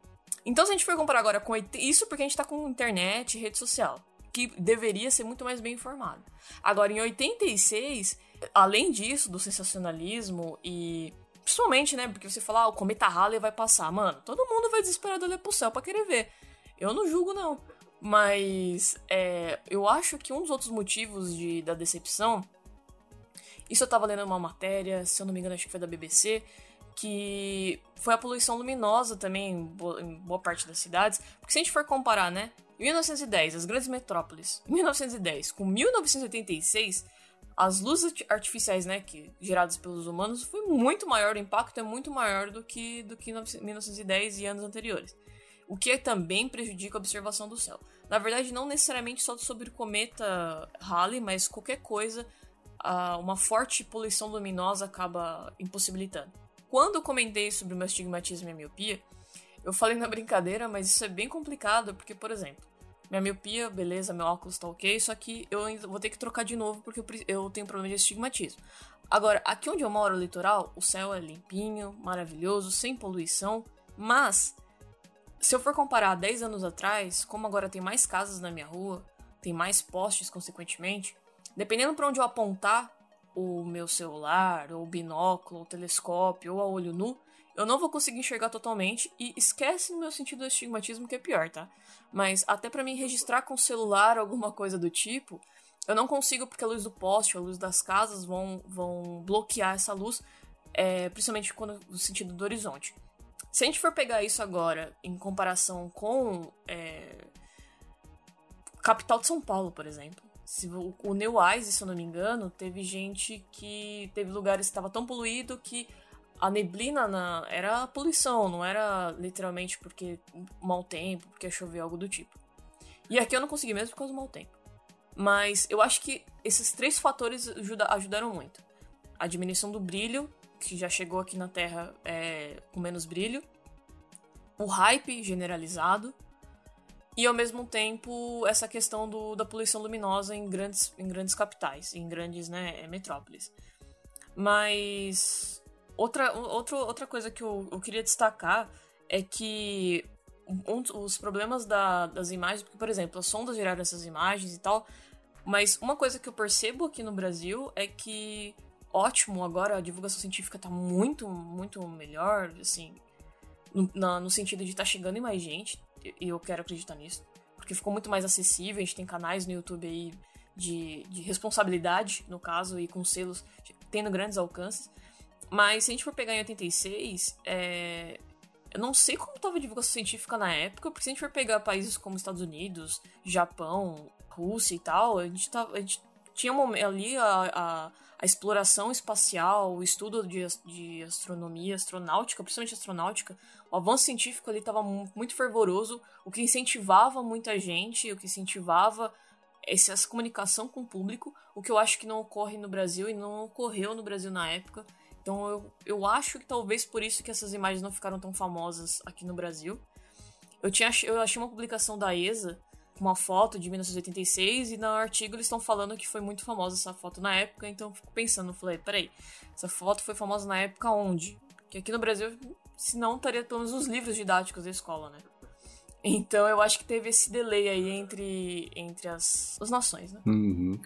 [0.45, 3.37] Então, se a gente for comparar agora com isso, porque a gente tá com internet
[3.37, 6.23] rede social, que deveria ser muito mais bem informado.
[6.61, 8.17] Agora, em 86,
[8.53, 11.13] além disso, do sensacionalismo e.
[11.43, 12.07] Principalmente, né?
[12.07, 13.91] Porque você fala, ah, o cometa Halley vai passar.
[13.91, 16.31] Mano, todo mundo vai desesperado olhar pro céu pra querer ver.
[16.79, 17.59] Eu não julgo, não.
[17.99, 22.41] Mas é, eu acho que um dos outros motivos de, da decepção.
[23.69, 25.87] Isso eu tava lendo uma matéria, se eu não me engano, acho que foi da
[25.87, 26.43] BBC,
[26.95, 31.21] que foi a poluição luminosa também em boa parte das cidades.
[31.39, 32.51] Porque se a gente for comparar, né?
[32.79, 37.05] 1910, as grandes metrópoles, 1910 com 1986,
[37.55, 42.09] as luzes artificiais, né, que geradas pelos humanos, foi muito maior, o impacto é muito
[42.09, 45.15] maior do que do que 1910 e anos anteriores.
[45.67, 47.79] O que também prejudica a observação do céu.
[48.09, 52.27] Na verdade, não necessariamente só sobre o cometa Halley, mas qualquer coisa,
[53.19, 56.31] uma forte poluição luminosa acaba impossibilitando.
[56.73, 58.99] Quando eu comentei sobre o meu astigmatismo e a miopia,
[59.63, 62.65] eu falei na brincadeira, mas isso é bem complicado, porque, por exemplo,
[63.11, 66.55] minha miopia, beleza, meu óculos tá ok, só que eu vou ter que trocar de
[66.55, 68.59] novo porque eu, tenho problema de astigmatismo.
[69.07, 73.63] Agora, aqui onde eu moro, litoral, o céu é limpinho, maravilhoso, sem poluição,
[73.95, 74.55] mas
[75.39, 79.05] se eu for comparar 10 anos atrás, como agora tem mais casas na minha rua,
[79.43, 81.15] tem mais postes, consequentemente,
[81.55, 82.91] dependendo para onde eu apontar,
[83.35, 87.17] o meu celular, ou binóculo, ou telescópio, ou a olho nu,
[87.55, 91.19] eu não vou conseguir enxergar totalmente e esquece no meu sentido do estigmatismo que é
[91.19, 91.69] pior, tá?
[92.11, 95.39] Mas até para mim registrar com o celular alguma coisa do tipo,
[95.87, 99.75] eu não consigo porque a luz do poste, a luz das casas vão, vão bloquear
[99.75, 100.21] essa luz,
[100.73, 102.95] é, principalmente quando, no sentido do horizonte.
[103.51, 107.17] Se a gente for pegar isso agora em comparação com é,
[108.81, 110.23] capital de São Paulo, por exemplo,
[110.53, 114.11] se o, New Eyes, se eu não me engano, teve gente que.
[114.13, 115.87] Teve lugares que estava tão poluído que
[116.39, 120.19] a neblina na, era poluição, não era literalmente porque
[120.61, 122.37] mau tempo, porque choveu, algo do tipo.
[123.09, 124.55] E aqui eu não consegui mesmo por causa do mau tempo.
[125.15, 128.61] Mas eu acho que esses três fatores ajuda, ajudaram muito.
[129.17, 133.43] A diminuição do brilho, que já chegou aqui na Terra é, com menos brilho.
[134.59, 136.13] O hype generalizado
[137.15, 141.93] e ao mesmo tempo essa questão do, da poluição luminosa em grandes, em grandes capitais,
[141.93, 143.51] em grandes né, metrópoles.
[144.35, 145.63] Mas
[145.95, 148.69] outra, outra, outra coisa que eu, eu queria destacar
[149.07, 150.03] é que
[150.47, 154.59] um, os problemas da, das imagens, porque, por exemplo, as sondas geraram essas imagens e
[154.59, 154.87] tal,
[155.45, 158.55] mas uma coisa que eu percebo aqui no Brasil é que,
[158.91, 162.95] ótimo, agora a divulgação científica está muito, muito melhor, assim,
[163.73, 165.79] no, na, no sentido de estar tá chegando em mais gente,
[166.19, 167.25] e eu quero acreditar nisso.
[167.55, 170.13] Porque ficou muito mais acessível, a gente tem canais no YouTube aí
[170.55, 173.43] de, de responsabilidade, no caso, e com selos
[173.89, 174.91] tendo grandes alcances.
[175.49, 178.19] Mas se a gente for pegar em 86, é...
[178.71, 181.29] eu não sei como estava a divulgação científica na época, porque se a gente for
[181.29, 186.01] pegar países como Estados Unidos, Japão, Rússia e tal, a gente, tava, a gente
[186.33, 186.53] tinha
[186.85, 187.91] ali a, a,
[188.23, 193.37] a, exploração espacial, o estudo de, de astronomia, astronáutica, principalmente astronáutica,
[193.69, 199.13] o avanço científico ali estava muito fervoroso, o que incentivava muita gente, o que incentivava
[199.67, 203.13] essa comunicação com o público, o que eu acho que não ocorre no Brasil e
[203.13, 204.85] não ocorreu no Brasil na época.
[205.21, 209.01] Então eu, eu acho que talvez por isso que essas imagens não ficaram tão famosas
[209.05, 209.79] aqui no Brasil.
[210.61, 212.59] Eu, tinha, eu achei uma publicação da ESA
[213.03, 216.93] uma foto de 1986 e no artigo eles estão falando que foi muito famosa essa
[216.93, 219.11] foto na época, então eu fico pensando, falei, peraí,
[219.53, 221.37] essa foto foi famosa na época onde?
[221.69, 222.37] Que aqui no Brasil
[222.77, 225.17] se não estaria pelo menos nos livros didáticos da escola, né?
[226.03, 230.19] Então eu acho que teve esse delay aí entre, entre as, as nações, né?
[230.25, 230.77] Uhum.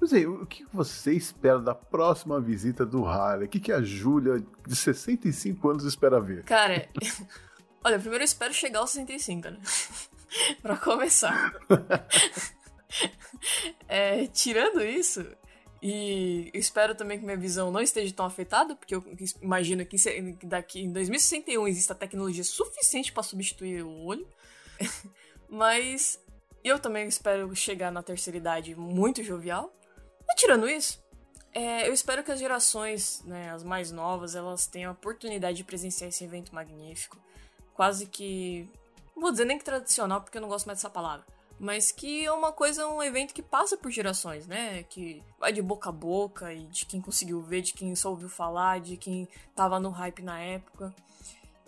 [0.00, 3.46] Mas aí, o que você espera da próxima visita do Harley?
[3.46, 6.42] O que, que a Júlia, de 65 anos, espera ver?
[6.42, 6.88] Cara,
[7.84, 9.60] olha, primeiro eu espero chegar aos 65, né?
[10.62, 11.54] pra começar.
[13.88, 15.24] é, tirando isso,
[15.80, 19.04] e espero também que minha visão não esteja tão afetada, porque eu
[19.40, 19.96] imagino que
[20.44, 24.26] daqui em 2061 exista tecnologia suficiente para substituir o olho.
[25.48, 26.20] Mas
[26.64, 29.72] eu também espero chegar na terceira idade muito jovial.
[30.28, 31.06] E tirando isso,
[31.54, 35.64] É, eu espero que as gerações, né, as mais novas, elas tenham a oportunidade de
[35.64, 37.16] presenciar esse evento magnífico.
[37.74, 38.68] Quase que.
[39.18, 41.26] Não vou dizer nem que tradicional, porque eu não gosto mais dessa palavra.
[41.58, 44.84] Mas que é uma coisa, um evento que passa por gerações, né?
[44.84, 48.28] Que vai de boca a boca e de quem conseguiu ver, de quem só ouviu
[48.28, 50.94] falar, de quem tava no hype na época.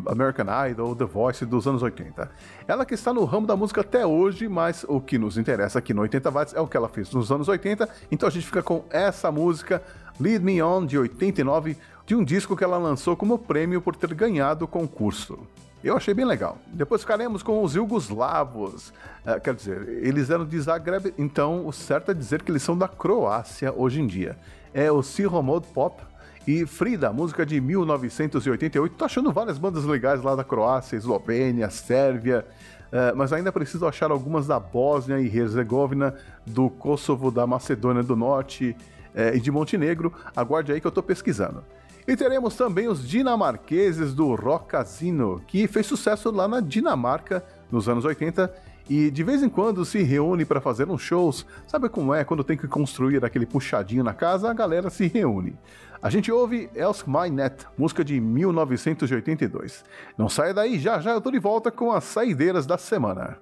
[0.05, 2.29] American Idol ou The Voice dos anos 80.
[2.67, 5.91] Ela que está no ramo da música até hoje, mas o que nos interessa aqui
[5.91, 8.61] no 80 Watts é o que ela fez nos anos 80, então a gente fica
[8.61, 9.81] com essa música,
[10.19, 14.13] Lead Me On, de 89, de um disco que ela lançou como prêmio por ter
[14.13, 15.39] ganhado o concurso.
[15.83, 16.57] Eu achei bem legal.
[16.67, 18.93] Depois ficaremos com os Yugoslavos.
[19.25, 22.77] É, quer dizer, eles eram de Zagreb, então o certo é dizer que eles são
[22.77, 24.37] da Croácia hoje em dia.
[24.73, 26.01] É o Siromod Pop
[26.47, 28.95] e Frida, música de 1988.
[28.95, 32.45] Tô achando várias bandas legais lá da Croácia, Eslovênia, Sérvia.
[32.91, 36.13] Uh, mas ainda preciso achar algumas da Bósnia e Herzegovina,
[36.45, 38.75] do Kosovo, da Macedônia do Norte
[39.15, 40.13] uh, e de Montenegro.
[40.35, 41.63] Aguarde aí que eu tô pesquisando.
[42.07, 47.87] E teremos também os dinamarqueses do Rock Casino, que fez sucesso lá na Dinamarca nos
[47.87, 48.51] anos 80
[48.89, 51.45] e de vez em quando se reúne para fazer uns shows.
[51.67, 54.49] Sabe como é quando tem que construir aquele puxadinho na casa?
[54.49, 55.57] A galera se reúne.
[56.01, 59.85] A gente ouve Elsk My Net, música de 1982.
[60.17, 63.37] Não saia daí, já já eu tô de volta com as saideiras da semana.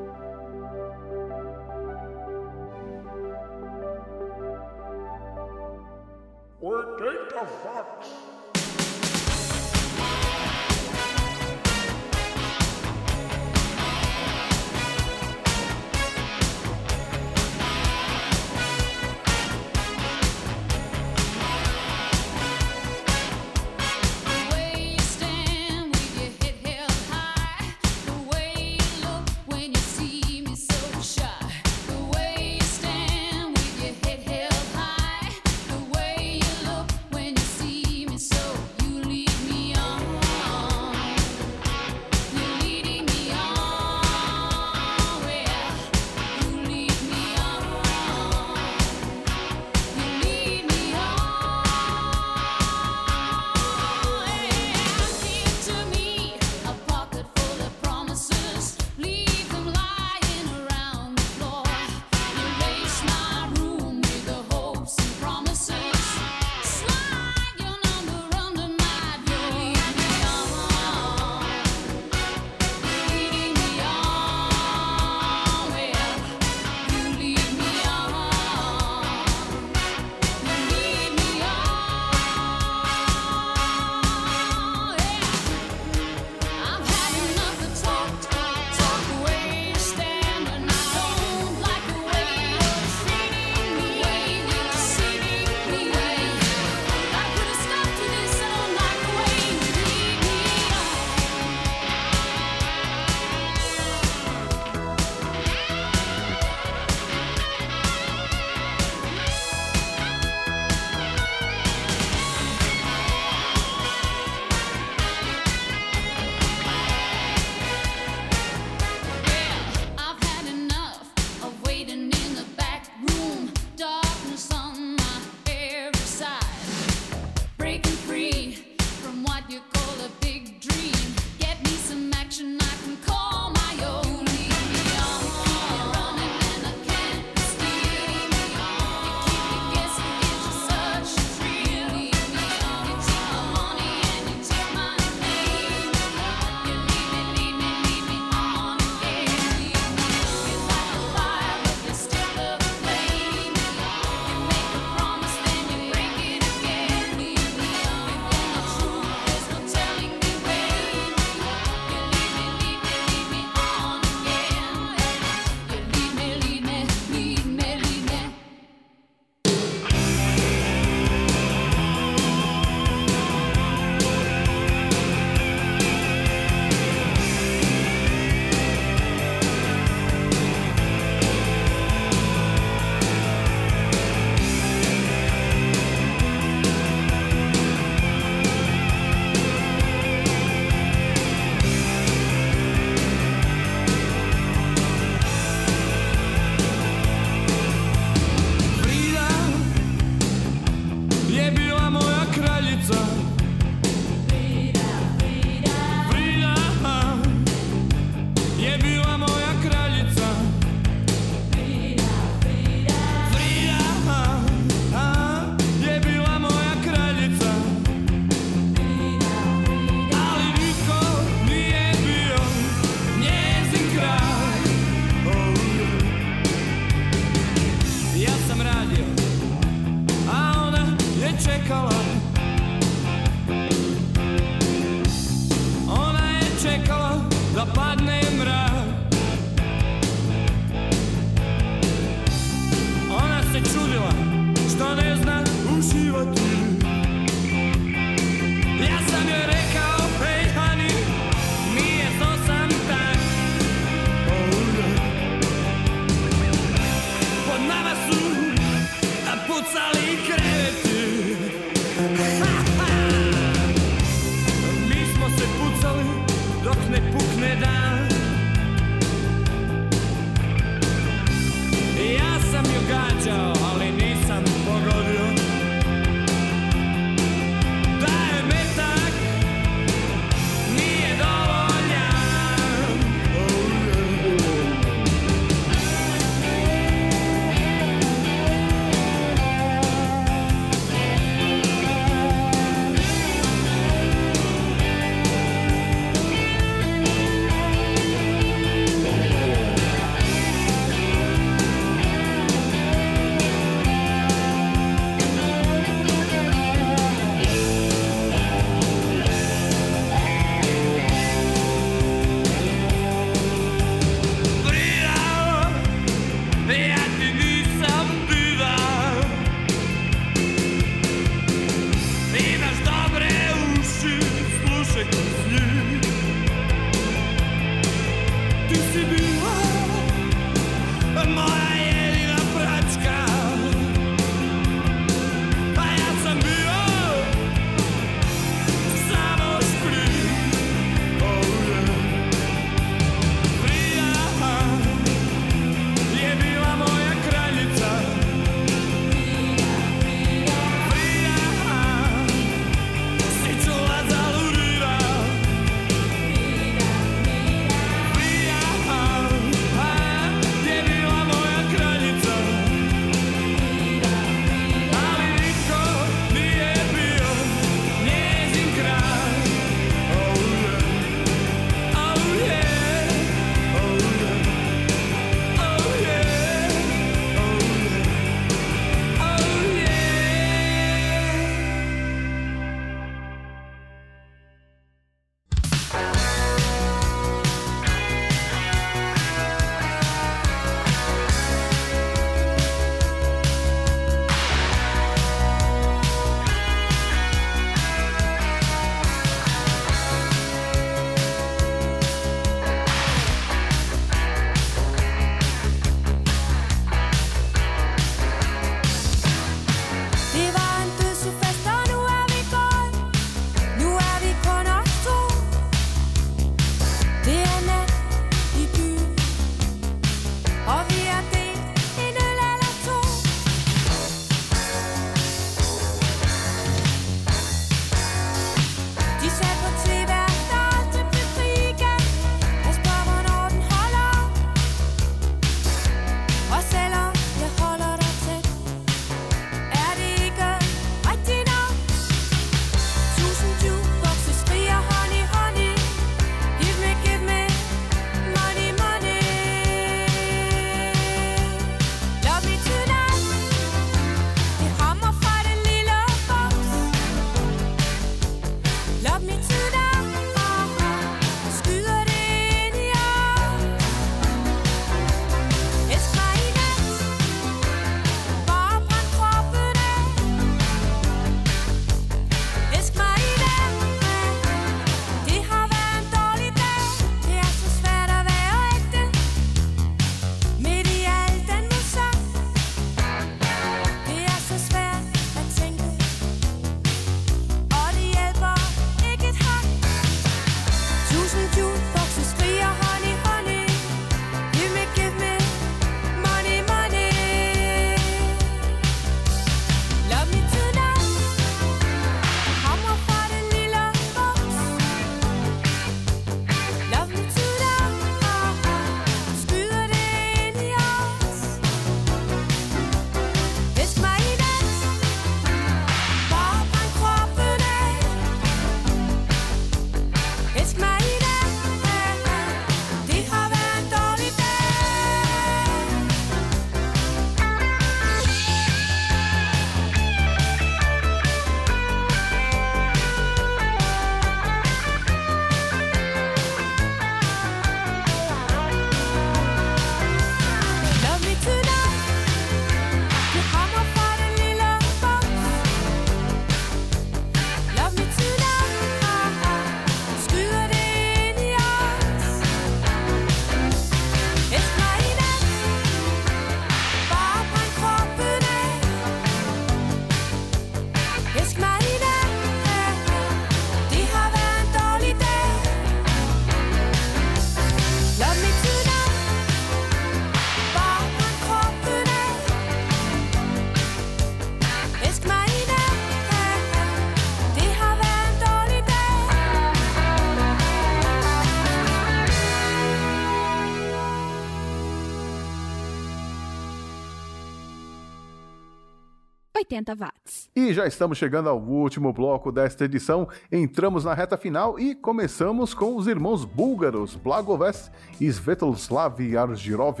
[589.74, 590.50] 80 watts.
[590.54, 593.28] E já estamos chegando ao último bloco desta edição.
[593.50, 597.90] Entramos na reta final e começamos com os irmãos búlgaros Blagovest
[598.20, 600.00] e Svetoslav Argirov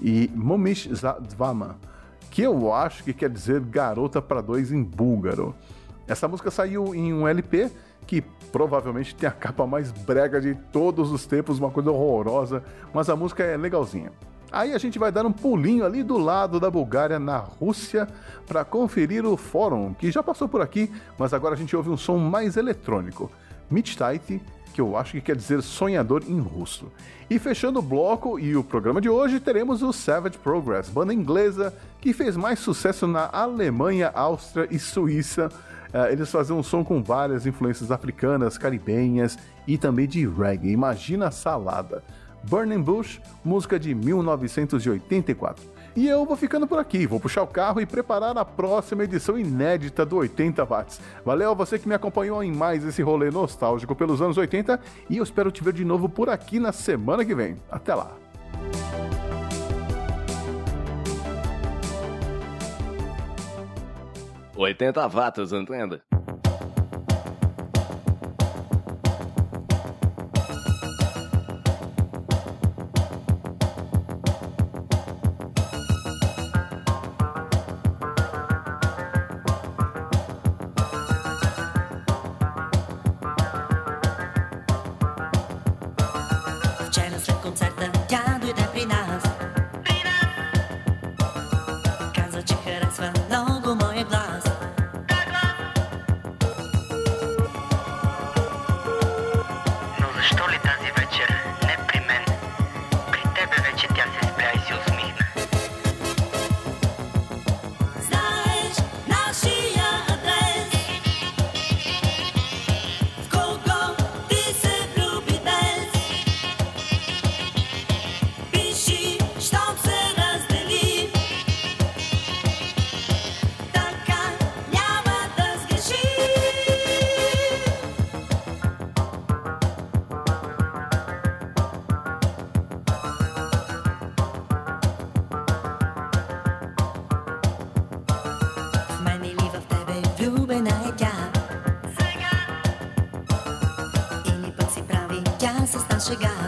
[0.00, 1.78] e Momish Zadvama,
[2.30, 5.54] que eu acho que quer dizer garota para dois em búlgaro.
[6.06, 7.70] Essa música saiu em um LP
[8.06, 8.22] que
[8.52, 12.62] provavelmente tem a capa mais brega de todos os tempos, uma coisa horrorosa,
[12.94, 14.12] mas a música é legalzinha.
[14.50, 18.08] Aí a gente vai dar um pulinho ali do lado da Bulgária, na Rússia,
[18.46, 21.96] para conferir o fórum, que já passou por aqui, mas agora a gente ouve um
[21.96, 23.30] som mais eletrônico.
[23.70, 24.40] Michtaiti,
[24.72, 26.90] que eu acho que quer dizer sonhador em russo.
[27.28, 31.74] E fechando o bloco e o programa de hoje, teremos o Savage Progress, banda inglesa
[32.00, 35.50] que fez mais sucesso na Alemanha, Áustria e Suíça.
[35.92, 40.70] Uh, eles faziam um som com várias influências africanas, caribenhas e também de reggae.
[40.70, 42.02] Imagina a salada.
[42.44, 45.64] Burning Bush, música de 1984.
[45.96, 49.38] E eu vou ficando por aqui, vou puxar o carro e preparar a próxima edição
[49.38, 51.00] inédita do 80 Watts.
[51.24, 54.78] Valeu a você que me acompanhou em mais esse rolê nostálgico pelos anos 80
[55.10, 57.56] e eu espero te ver de novo por aqui na semana que vem.
[57.70, 58.16] Até lá!
[64.56, 66.02] Oitenta watts, entenda?
[146.08, 146.47] chegar.